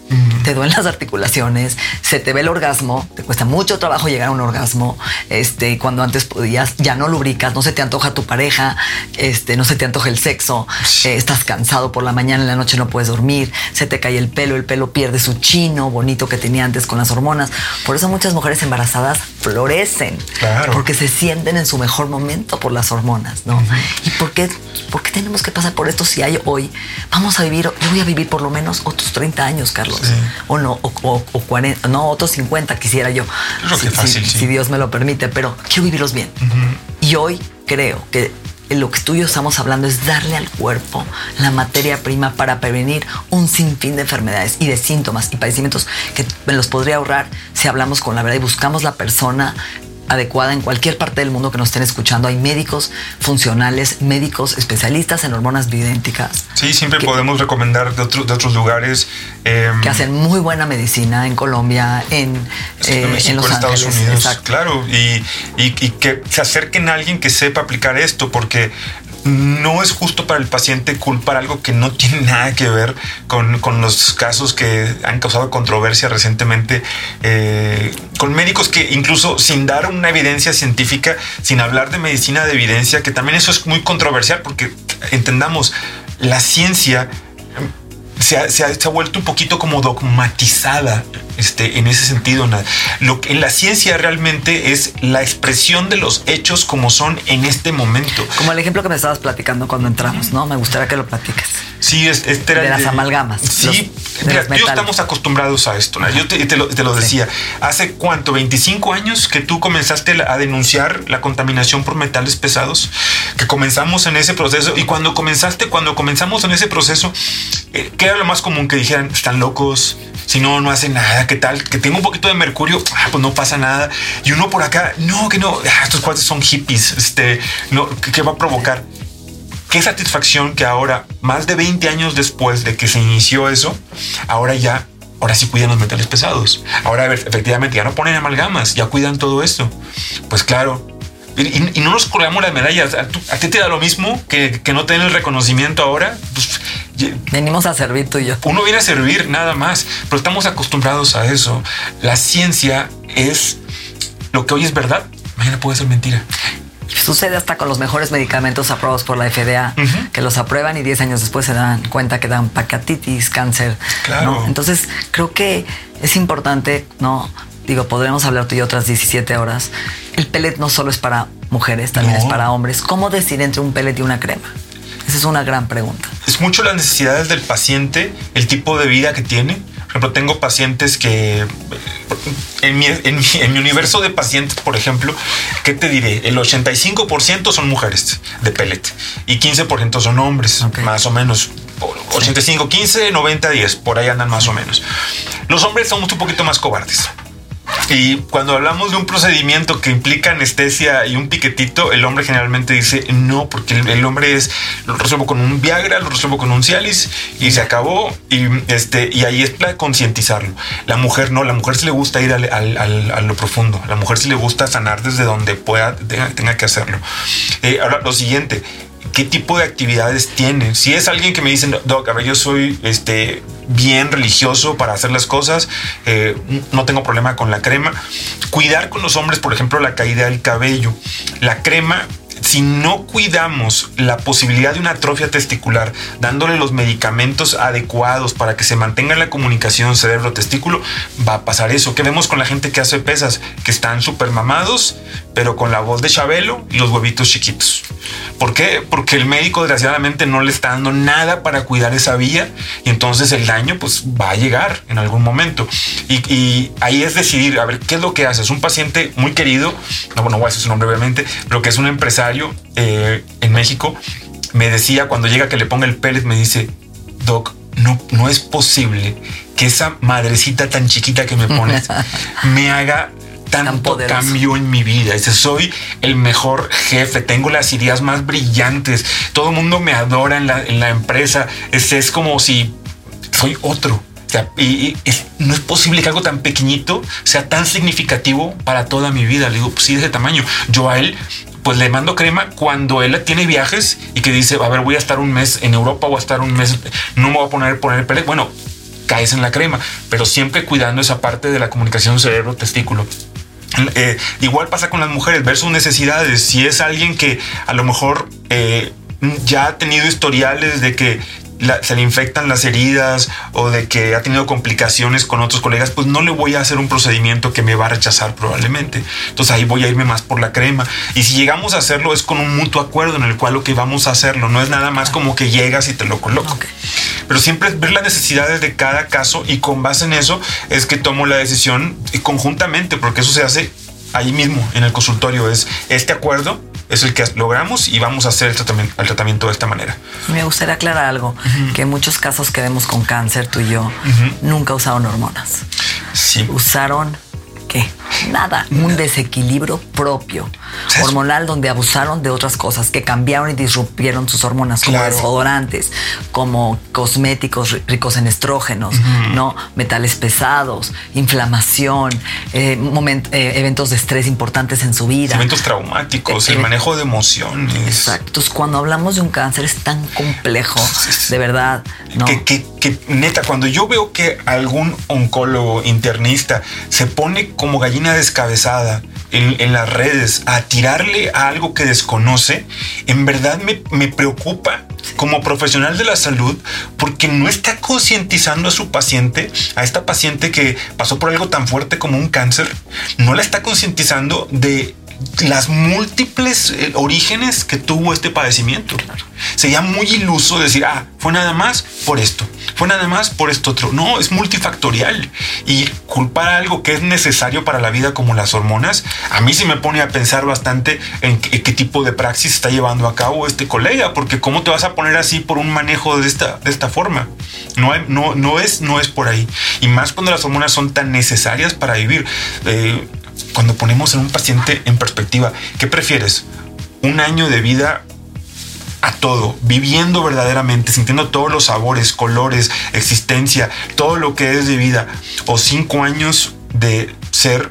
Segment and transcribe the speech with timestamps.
[0.48, 4.30] te duelen las articulaciones, se te ve el orgasmo, te cuesta mucho trabajo llegar a
[4.30, 4.96] un orgasmo,
[5.28, 8.74] este, cuando antes podías, ya no lubricas, no se te antoja tu pareja,
[9.18, 10.66] este, no se te antoja el sexo,
[11.04, 14.16] eh, estás cansado por la mañana, en la noche no puedes dormir, se te cae
[14.16, 17.50] el pelo, el pelo pierde su chino bonito que tenía antes con las hormonas.
[17.84, 20.72] Por eso muchas mujeres embarazadas florecen, Claro.
[20.72, 23.62] porque se sienten en su mejor momento por las hormonas, ¿no?
[24.06, 24.48] ¿Y por qué,
[24.90, 26.70] por qué tenemos que pasar por esto si hay hoy?
[27.10, 30.00] Vamos a vivir, yo voy a vivir por lo menos otros 30 años, Carlos.
[30.46, 33.24] O no, o, o- o 40, no, otros 50 quisiera yo.
[33.66, 34.38] Creo que si, fácil, si- sí.
[34.40, 36.30] si Dios me lo permite, pero quiero vivirlos bien.
[37.00, 38.30] Y hoy creo que
[38.70, 41.02] lo que tú y yo estamos hablando es darle al cuerpo
[41.38, 46.26] la materia prima para prevenir un sinfín de enfermedades y de síntomas y padecimientos que
[46.44, 49.54] me los podría ahorrar si hablamos con la verdad y buscamos la persona
[50.08, 52.28] adecuada en cualquier parte del mundo que nos estén escuchando.
[52.28, 52.90] Hay médicos
[53.20, 58.54] funcionales, médicos especialistas en hormonas bioidénticas Sí, siempre que- podemos recomendar de, otro- de otros
[58.54, 59.08] lugares.
[59.44, 62.36] eh, que hacen muy buena medicina en Colombia, en,
[62.86, 63.96] eh, en México, en Los Estados Ángeles.
[63.96, 64.42] Unidos, Exacto.
[64.44, 64.94] claro, y,
[65.62, 68.70] y- y que se acerquen a alguien que sepa aplicar esto, porque
[69.24, 72.94] no es justo para el paciente culpar algo que no tiene nada que ver
[73.26, 76.82] con, con los casos que han causado controversia recientemente,
[77.22, 82.52] eh, con médicos que incluso sin dar una evidencia científica, sin hablar de medicina de
[82.52, 84.72] evidencia, que también eso es muy controversial, porque
[85.10, 85.72] entendamos,
[86.20, 87.08] la ciencia
[88.20, 91.04] se ha, se ha- se ha vuelto un poquito como dogmatizada.
[91.38, 92.48] Este, en ese sentido.
[93.00, 97.72] Lo que la ciencia realmente es la expresión de los hechos como son en este
[97.72, 98.26] momento.
[98.36, 100.46] Como el ejemplo que me estabas platicando cuando entramos, ¿no?
[100.46, 101.46] Me gustaría que lo platiques.
[101.80, 103.40] Sí, este era de las amalgamas.
[103.40, 103.92] Sí,
[104.26, 106.00] los, estamos acostumbrados a esto.
[106.10, 107.28] Yo te, lo, decía,
[107.60, 112.90] hace cuánto, 25 años que tú comenzaste a denunciar la contaminación por metales pesados,
[113.36, 117.12] que comenzamos en ese proceso y cuando comenzaste, cuando comenzamos en ese proceso,
[117.72, 119.10] eh, ¿qué era lo más común que dijeran?
[119.12, 121.62] Están locos, si no, no hacen nada, ¿qué tal?
[121.62, 123.88] Que tengo un poquito de mercurio, ah, pues no pasa nada.
[124.24, 127.38] Y uno por acá, no, que no, ah, estos cuates son hippies, este,
[127.70, 128.82] no, ¿qué va a provocar?
[129.70, 133.76] qué satisfacción que ahora, más de 20 años después de que se inició eso,
[134.26, 134.86] ahora ya,
[135.20, 136.64] ahora sí cuidan los metales pesados.
[136.84, 139.70] Ahora efectivamente ya no ponen amalgamas, ya cuidan todo esto.
[140.28, 140.87] Pues claro.
[141.38, 142.94] Y, no nos colgamos las medallas.
[142.94, 146.16] ¿A, ti te da lo mismo que, no tener el reconocimiento ahora?
[146.34, 146.60] Pues,
[147.30, 148.34] Venimos a servir tú y yo.
[148.42, 151.62] Uno viene a servir nada más, pero estamos acostumbrados a eso.
[152.02, 153.58] La ciencia es
[154.32, 155.04] lo que hoy es verdad,
[155.36, 156.24] mañana puede ser mentira.
[156.88, 159.74] Sucede hasta con los mejores medicamentos aprobados por la FDA,
[160.12, 163.76] que los aprueban y 10 años después se dan cuenta que dan pancreatitis, cáncer.
[164.04, 164.44] Claro.
[164.46, 165.66] Entonces, creo que
[166.02, 167.30] es importante, ¿no?
[167.68, 169.70] Digo, podremos hablar tú y otras 17 horas.
[170.16, 172.82] El pellet no solo es para mujeres, también es para hombres.
[172.82, 174.48] ¿Cómo decidir entre un pellet y una crema?
[175.06, 176.08] Esa es una gran pregunta.
[176.26, 180.38] Es mucho las necesidades del paciente, el tipo de vida que tiene por ejemplo, tengo
[180.38, 181.46] pacientes que
[182.60, 185.14] en mi, universo de pacientes, por ejemplo,
[185.64, 186.28] ¿qué te diré?
[186.28, 188.82] El 85% son mujeres de pellet
[189.24, 191.50] y 15% son hombres, más o menos.
[192.12, 194.82] 85, 15, 90, 10, por ahí andan más o menos.
[195.48, 197.08] Los hombres somos un poquito más cobardes.
[197.90, 202.74] Y cuando hablamos de un procedimiento que implica anestesia y un piquetito, el hombre generalmente
[202.74, 204.50] dice no, porque el, hombre es
[204.86, 207.10] lo resuelvo con un Viagra, lo resuelvo con un Cialis
[207.40, 208.14] y se acabó.
[208.28, 210.54] Y este y ahí es para concientizarlo.
[210.86, 213.82] La mujer no, la mujer sí le gusta ir al, a lo profundo.
[213.88, 216.98] La mujer sí le gusta sanar desde donde pueda, tenga, que hacerlo.
[217.62, 218.62] Eh, ahora, lo siguiente,
[219.18, 220.76] qué tipo de actividades tiene.
[220.76, 224.92] Si es alguien que me dice, Doc, a ver, yo soy este, bien religioso para
[224.92, 225.68] hacer las cosas,
[226.06, 226.36] eh,
[226.70, 227.92] no tengo problema con la crema.
[228.50, 230.94] Cuidar con los hombres, por ejemplo, la caída del cabello.
[231.40, 232.06] La crema
[232.40, 238.64] si no cuidamos la posibilidad de una atrofia testicular, dándole los medicamentos adecuados para que
[238.64, 240.80] se mantenga la comunicación cerebro-testículo,
[241.26, 241.94] va a pasar eso.
[241.94, 243.40] ¿Qué vemos con la gente que hace pesas?
[243.64, 244.96] Que están súper mamados,
[245.38, 247.84] pero con la voz de Chabelo y los huevitos chiquitos.
[248.40, 248.82] ¿Por qué?
[248.90, 252.50] Porque el médico desgraciadamente no le está dando nada para cuidar esa vía
[252.84, 255.68] y entonces el daño pues va a llegar en algún momento.
[256.08, 258.50] Y, ahí es decidir, a ver, ¿qué es lo que haces?
[258.50, 259.72] Un paciente muy querido,
[260.16, 263.52] no, bueno, voy a decir su nombre obviamente, pero que es un empresario eh, en
[263.52, 263.94] México,
[264.54, 266.68] me decía cuando llega que le ponga el pellet, me dice,
[267.26, 269.14] Doc, no, no es posible
[269.56, 271.86] que esa madrecita tan chiquita que me pones
[272.42, 273.12] me haga
[273.50, 275.14] tanto cambio en mi vida.
[275.14, 280.36] Dice, soy el mejor jefe, tengo las ideas más brillantes, todo el mundo me adora
[280.36, 281.46] en la, empresa.
[281.72, 282.74] Es, es como si
[283.32, 284.02] soy otro.
[284.56, 284.96] y,
[285.38, 289.48] no es posible que algo tan pequeñito sea tan significativo para toda mi vida.
[289.48, 290.44] Le digo, pues sí, de ese tamaño.
[290.68, 291.16] Yo a él,
[291.62, 294.98] pues le mando crema cuando él tiene viajes y que dice, a ver, voy a
[294.98, 296.78] estar un mes en Europa o a estar un mes,
[297.14, 298.24] no me voy a poner, poner pellet.
[298.24, 298.48] Bueno,
[299.06, 299.80] caes en la crema,
[300.10, 303.06] pero siempre cuidando esa parte de la comunicación cerebro-testículo.
[303.94, 306.42] Eh, igual pasa con las mujeres, ver sus necesidades.
[306.42, 308.92] Si es alguien que a lo mejor eh,
[309.44, 311.20] ya ha tenido historiales de que
[311.82, 316.06] se le infectan las heridas o de que ha tenido complicaciones con otros colegas, pues
[316.06, 319.02] no le voy a hacer un procedimiento que me va a rechazar probablemente.
[319.28, 320.86] Entonces ahí voy a irme más por la crema.
[321.14, 323.74] Y si llegamos a hacerlo es con un mutuo acuerdo en el cual lo que
[323.74, 326.58] vamos a hacerlo no es nada más como que llegas y te lo coloco.
[327.26, 330.40] Pero siempre es ver las necesidades de cada caso y con base en eso
[330.70, 333.70] es que tomo la decisión conjuntamente, porque eso se hace
[334.12, 335.50] ahí mismo en el consultorio.
[335.50, 339.66] Es este acuerdo es el que logramos y vamos a hacer el tratamiento, de esta
[339.66, 339.96] manera.
[340.28, 341.34] Me gustaría aclarar algo,
[341.74, 343.90] que en muchos casos que vemos con cáncer, tú y yo,
[344.42, 345.62] nunca usaron hormonas.
[346.14, 346.46] Sí.
[346.48, 347.16] Usaron
[347.68, 347.86] qué?
[348.30, 350.48] Nada, un desequilibrio propio
[351.02, 355.92] hormonal donde abusaron de otras cosas que cambiaron y disrumpieron sus hormonas como desodorantes,
[356.32, 358.94] como cosméticos ricos en estrógenos,
[359.34, 362.12] no metales pesados, inflamación,
[362.52, 362.78] eh,
[363.32, 367.74] eh, eventos de estrés importantes en su vida, eventos traumáticos, el eh, manejo de emociones.
[367.86, 368.24] Exacto.
[368.28, 370.80] Entonces, cuando hablamos de un cáncer es tan complejo,
[371.28, 371.82] de verdad.
[372.14, 372.24] ¿no?
[372.24, 379.02] Que, que neta, cuando yo veo que algún oncólogo internista se pone como gallina descabezada
[379.32, 382.64] en, las redes a tirarle a algo que desconoce,
[383.06, 384.84] en verdad me, preocupa
[385.16, 386.56] como profesional de la salud
[386.96, 391.68] porque no está concientizando a su paciente, a esta paciente que pasó por algo tan
[391.68, 392.68] fuerte como un cáncer,
[393.18, 394.94] no la está concientizando de
[395.40, 398.96] las múltiples eh, orígenes que tuvo este padecimiento.
[399.54, 402.44] Sería muy iluso decir, ah, fue nada más por esto,
[402.74, 403.92] fue nada más por esto otro.
[403.92, 405.30] No, es multifactorial.
[405.66, 409.64] Y culpar algo que es necesario para la vida como las hormonas, a mí sí
[409.64, 413.68] me pone a pensar bastante en qué, tipo de praxis está llevando a cabo este
[413.68, 416.88] colega, porque cómo te vas a poner así por un manejo de esta, de esta
[416.88, 417.28] forma.
[417.76, 419.46] No, no, no, es, no es por ahí.
[419.80, 422.24] Y más cuando las hormonas son tan necesarias para vivir.
[422.66, 423.06] Eh,
[423.54, 426.44] cuando ponemos en un paciente en perspectiva, ¿qué prefieres?
[427.02, 428.02] Un año de vida
[429.00, 434.76] a todo, viviendo verdaderamente, sintiendo todos los sabores, colores, existencia, todo lo que es de
[434.76, 435.06] vida,
[435.46, 437.70] o cinco años de ser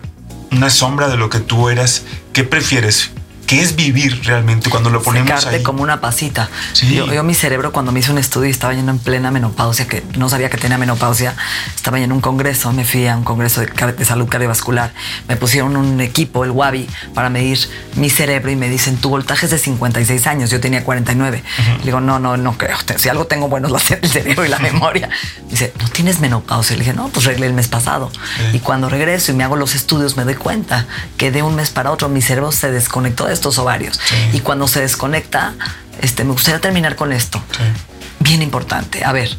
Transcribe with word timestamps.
una 0.52 0.70
sombra 0.70 1.10
de 1.10 1.18
lo 1.18 1.30
que 1.30 1.40
tú 1.40 1.70
eras, 1.70 2.04
¿qué 2.34 2.44
prefieres? 2.44 3.12
Qué 3.48 3.62
es 3.62 3.76
vivir 3.76 4.22
realmente 4.26 4.70
cuando 4.70 4.90
lo 4.90 5.02
ponemos 5.02 5.30
Secarte 5.30 5.56
ahí. 5.58 5.64
como 5.64 5.82
una 5.82 6.02
pasita. 6.02 6.50
Yo, 6.74 7.24
mi 7.24 7.34
cerebro 7.34 7.72
cuando 7.72 7.92
me 7.92 8.02
hice 8.02 8.12
un 8.12 8.18
estudio 8.18 8.52
estaba 8.52 8.74
yendo 8.74 8.92
en 8.92 9.00
plena 9.00 9.32
menopausia, 9.32 9.88
que 9.88 10.04
no 10.18 10.30
sabía 10.30 10.50
que 10.50 10.58
tenía 10.58 10.78
menopausia, 10.78 11.34
estaba 11.74 12.00
en 12.00 12.12
un 12.12 12.20
congreso, 12.20 12.72
me 12.74 12.84
fui 12.84 13.08
a 13.08 13.16
un 13.16 13.24
congreso 13.24 13.62
de, 13.62 14.06
salud 14.06 14.28
cardiovascular, 14.28 14.94
me 15.30 15.38
pusieron 15.38 15.78
un 15.78 16.02
equipo, 16.02 16.44
el 16.44 16.52
Wabi, 16.52 16.88
para 17.14 17.30
medir 17.30 17.58
mi 17.96 18.10
cerebro 18.10 18.52
y 18.52 18.58
me 18.58 18.70
dicen, 18.70 18.98
tu 18.98 19.10
voltaje 19.10 19.46
es 19.46 19.52
de 19.52 19.58
56 19.58 20.28
años, 20.28 20.50
yo 20.50 20.60
tenía 20.60 20.84
49. 20.84 21.44
Le 21.80 21.84
digo, 21.86 22.02
no, 22.02 22.20
no, 22.20 22.36
no 22.36 22.58
creo, 22.58 22.78
si 22.98 23.08
algo 23.08 23.28
tengo 23.28 23.48
bueno 23.48 23.76
es 23.76 23.92
el 24.04 24.10
cerebro 24.10 24.46
y 24.46 24.50
la 24.50 24.60
memoria. 24.72 25.10
dice, 25.50 25.74
¿no 25.80 25.88
tienes 25.88 26.20
menopausia? 26.20 26.76
Le 26.76 26.84
dije, 26.84 26.94
no, 26.94 27.08
pues 27.08 27.26
reglé 27.26 27.48
el 27.48 27.54
mes 27.54 27.70
pasado. 27.70 28.12
Y 28.52 28.60
cuando 28.60 28.90
regreso 28.90 29.32
y 29.32 29.36
me 29.36 29.46
hago 29.46 29.56
los 29.56 29.74
estudios 29.74 30.18
me 30.18 30.26
doy 30.26 30.36
cuenta 30.36 30.86
que 31.16 31.32
de 31.32 31.44
un 31.44 31.56
mes 31.56 31.70
para 31.70 31.92
otro 31.92 32.10
mi 32.10 32.22
cerebro 32.22 32.52
se 32.52 32.72
desconectó 32.72 33.26
de 33.26 33.37
estos 33.38 33.58
ovarios. 33.60 34.00
Y 34.34 34.40
cuando 34.40 34.68
se 34.68 34.82
desconecta, 34.82 35.54
este, 36.02 36.24
me 36.24 36.32
gustaría 36.32 36.60
terminar 36.60 36.96
con 36.96 37.12
esto. 37.14 37.42
Bien 38.20 38.42
importante. 38.42 39.06
A 39.06 39.12
ver, 39.14 39.38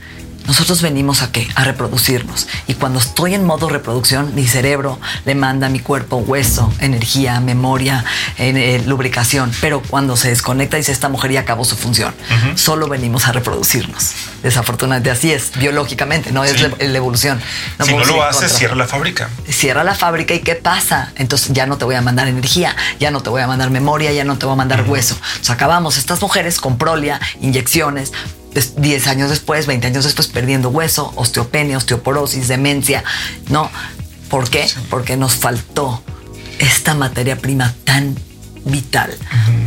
nosotros 0.49 0.80
venimos 0.80 1.20
a 1.22 1.30
qué? 1.30 1.46
A 1.55 1.64
reproducirnos. 1.64 2.49
Y 2.66 2.74
cuando 2.74 2.99
estoy 2.99 3.34
en 3.34 3.44
modo 3.44 3.68
reproducción, 3.68 4.34
mi 4.34 4.49
cerebro 4.49 4.99
le 5.26 5.34
manda 5.34 5.66
a 5.66 5.70
mi 5.70 5.78
cuerpo 5.78 6.16
hueso, 6.16 6.72
energía, 6.80 7.38
memoria, 7.40 8.03
eh, 8.38 8.82
lubricación. 8.86 9.53
Pero 9.61 9.82
cuando 9.82 10.16
se 10.16 10.30
desconecta, 10.30 10.78
dice 10.78 10.90
esta 10.90 11.11
mujer 11.11 11.32
ya 11.32 11.40
acabó 11.40 11.66
su 11.66 11.76
función. 11.76 12.14
Solo 12.55 12.88
venimos 12.88 13.26
a 13.26 13.32
reproducirnos. 13.32 14.14
Desafortunadamente 14.42 15.11
así 15.11 15.32
es, 15.32 15.53
biológicamente, 15.59 16.32
no 16.32 16.44
es 16.44 16.61
la, 16.62 16.70
evolución. 16.78 17.40
si 17.84 17.92
no 17.92 18.05
lo 18.05 18.22
haces, 18.22 18.51
cierra 18.51 18.74
la 18.74 18.86
fábrica. 18.86 19.28
Cierra 19.51 19.84
la 19.84 19.94
fábrica 19.94 20.32
y 20.32 20.40
¿qué 20.40 20.55
pasa? 20.55 21.12
Entonces 21.16 21.53
ya 21.53 21.66
no 21.66 21.76
te 21.76 21.84
voy 21.84 21.96
a 21.96 22.01
mandar 22.01 22.26
energía, 22.26 22.74
ya 22.99 23.11
no 23.11 23.20
te 23.20 23.28
voy 23.28 23.42
a 23.42 23.46
mandar 23.46 23.70
memoria, 23.70 24.12
ya 24.12 24.24
no 24.24 24.38
te 24.38 24.46
voy 24.46 24.55
a 24.55 24.57
mandar 24.57 24.88
hueso. 24.88 25.14
Entonces 25.14 25.51
acabamos 25.51 25.99
estas 25.99 26.22
mujeres 26.22 26.59
con 26.59 26.78
prolia, 26.78 27.20
inyecciones, 27.42 28.12
10 28.76 29.06
años 29.06 29.30
después, 29.30 29.66
20 29.66 29.86
años 29.86 30.04
después, 30.04 30.28
perdiendo 30.28 30.68
hueso, 30.70 31.12
osteopenia, 31.16 31.76
osteoporosis, 31.76 32.48
demencia. 32.48 33.04
No, 33.48 33.70
¿por 34.28 34.48
qué? 34.50 34.68
Porque 34.90 35.16
nos 35.16 35.34
faltó 35.34 36.02
esta 36.59 36.94
materia 36.94 37.36
prima 37.36 37.74
tan 37.84 38.16
vital 38.64 39.16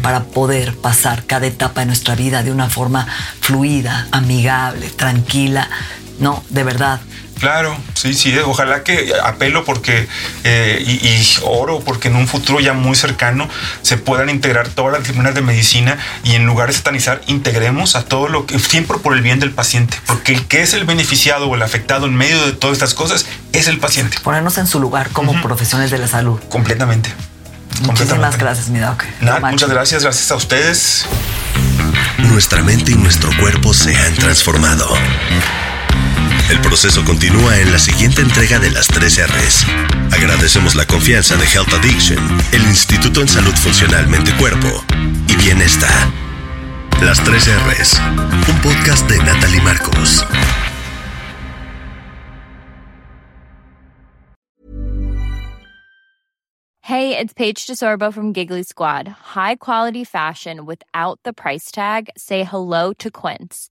para 0.01 0.23
poder 0.25 0.75
pasar 0.75 1.25
cada 1.25 1.47
etapa 1.47 1.81
de 1.81 1.87
nuestra 1.87 2.15
vida 2.15 2.43
de 2.43 2.51
una 2.51 2.69
forma 2.69 3.07
fluida, 3.39 4.07
amigable, 4.11 4.89
tranquila. 4.89 5.69
No, 6.19 6.43
de 6.49 6.63
verdad, 6.63 7.01
Claro, 7.41 7.75
sí, 7.95 8.13
sí, 8.13 8.29
eh, 8.29 8.43
ojalá 8.45 8.83
que 8.83 9.13
apelo 9.23 9.65
porque 9.65 10.07
eh, 10.43 10.79
y, 10.85 11.27
oro 11.43 11.79
porque 11.79 12.09
en 12.09 12.15
un 12.15 12.27
futuro 12.27 12.59
ya 12.59 12.73
muy 12.73 12.95
cercano 12.95 13.49
se 13.81 13.97
puedan 13.97 14.29
integrar 14.29 14.67
todas 14.69 14.93
las 14.93 15.01
disciplinas 15.01 15.33
de 15.33 15.41
medicina 15.41 15.97
y 16.23 16.35
en 16.35 16.45
lugar 16.45 16.67
de 16.67 16.75
satanizar 16.75 17.19
integremos 17.25 17.95
a 17.95 18.05
todo 18.05 18.27
lo 18.27 18.45
que 18.45 18.59
siempre 18.59 18.99
por 18.99 19.15
el 19.15 19.23
bien 19.23 19.39
del 19.39 19.49
paciente, 19.49 19.97
porque 20.05 20.33
el 20.33 20.45
que 20.45 20.61
es 20.61 20.75
el 20.75 20.85
beneficiado 20.85 21.47
o 21.47 21.55
el 21.55 21.63
afectado 21.63 22.05
en 22.05 22.13
medio 22.13 22.45
de 22.45 22.51
todas 22.51 22.75
estas 22.75 22.93
cosas 22.93 23.25
es 23.53 23.67
el 23.67 23.79
paciente. 23.79 24.19
Ponernos 24.21 24.59
en 24.59 24.67
su 24.67 24.79
lugar 24.79 25.09
como 25.09 25.41
profesionales 25.41 25.89
de 25.89 25.97
la 25.97 26.07
salud. 26.07 26.39
Completamente. 26.47 27.11
Muchísimas 27.81 28.37
gracias, 28.37 28.69
mi 28.69 28.77
doc. 28.77 29.03
muchas 29.41 29.69
gracias, 29.71 30.03
gracias 30.03 30.29
a 30.29 30.35
ustedes. 30.35 31.07
Nuestra 32.19 32.61
mente 32.61 32.91
y 32.91 32.95
nuestro 32.97 33.31
cuerpo 33.39 33.73
se 33.73 33.97
han 33.97 34.13
transformado. 34.13 34.87
El 36.51 36.59
proceso 36.59 37.05
continúa 37.05 37.59
en 37.59 37.71
la 37.71 37.79
siguiente 37.79 38.21
entrega 38.21 38.59
de 38.59 38.71
las 38.71 38.87
3 38.87 39.25
R's. 39.25 39.65
Agradecemos 40.11 40.75
la 40.75 40.85
confianza 40.85 41.37
de 41.37 41.45
Health 41.45 41.73
Addiction, 41.73 42.19
el 42.51 42.61
Instituto 42.63 43.21
en 43.21 43.29
Salud 43.29 43.55
Funcional 43.55 44.09
Mente 44.09 44.35
Cuerpo 44.35 44.67
y 45.29 45.35
Bienestar. 45.37 45.89
Las 47.01 47.23
3 47.23 47.47
R's, 47.67 48.01
un 48.49 48.61
podcast 48.61 49.09
de 49.09 49.17
Natalie 49.19 49.61
Marcos. 49.61 50.25
Hey, 56.81 57.17
it's 57.17 57.33
Paige 57.33 57.65
DeSorbo 57.65 58.11
from 58.13 58.33
Giggly 58.33 58.63
Squad. 58.63 59.07
High 59.07 59.55
quality 59.55 60.03
fashion 60.03 60.65
without 60.65 61.17
the 61.23 61.31
price 61.31 61.71
tag. 61.71 62.09
Say 62.17 62.43
hello 62.43 62.91
to 62.99 63.09
Quince. 63.09 63.70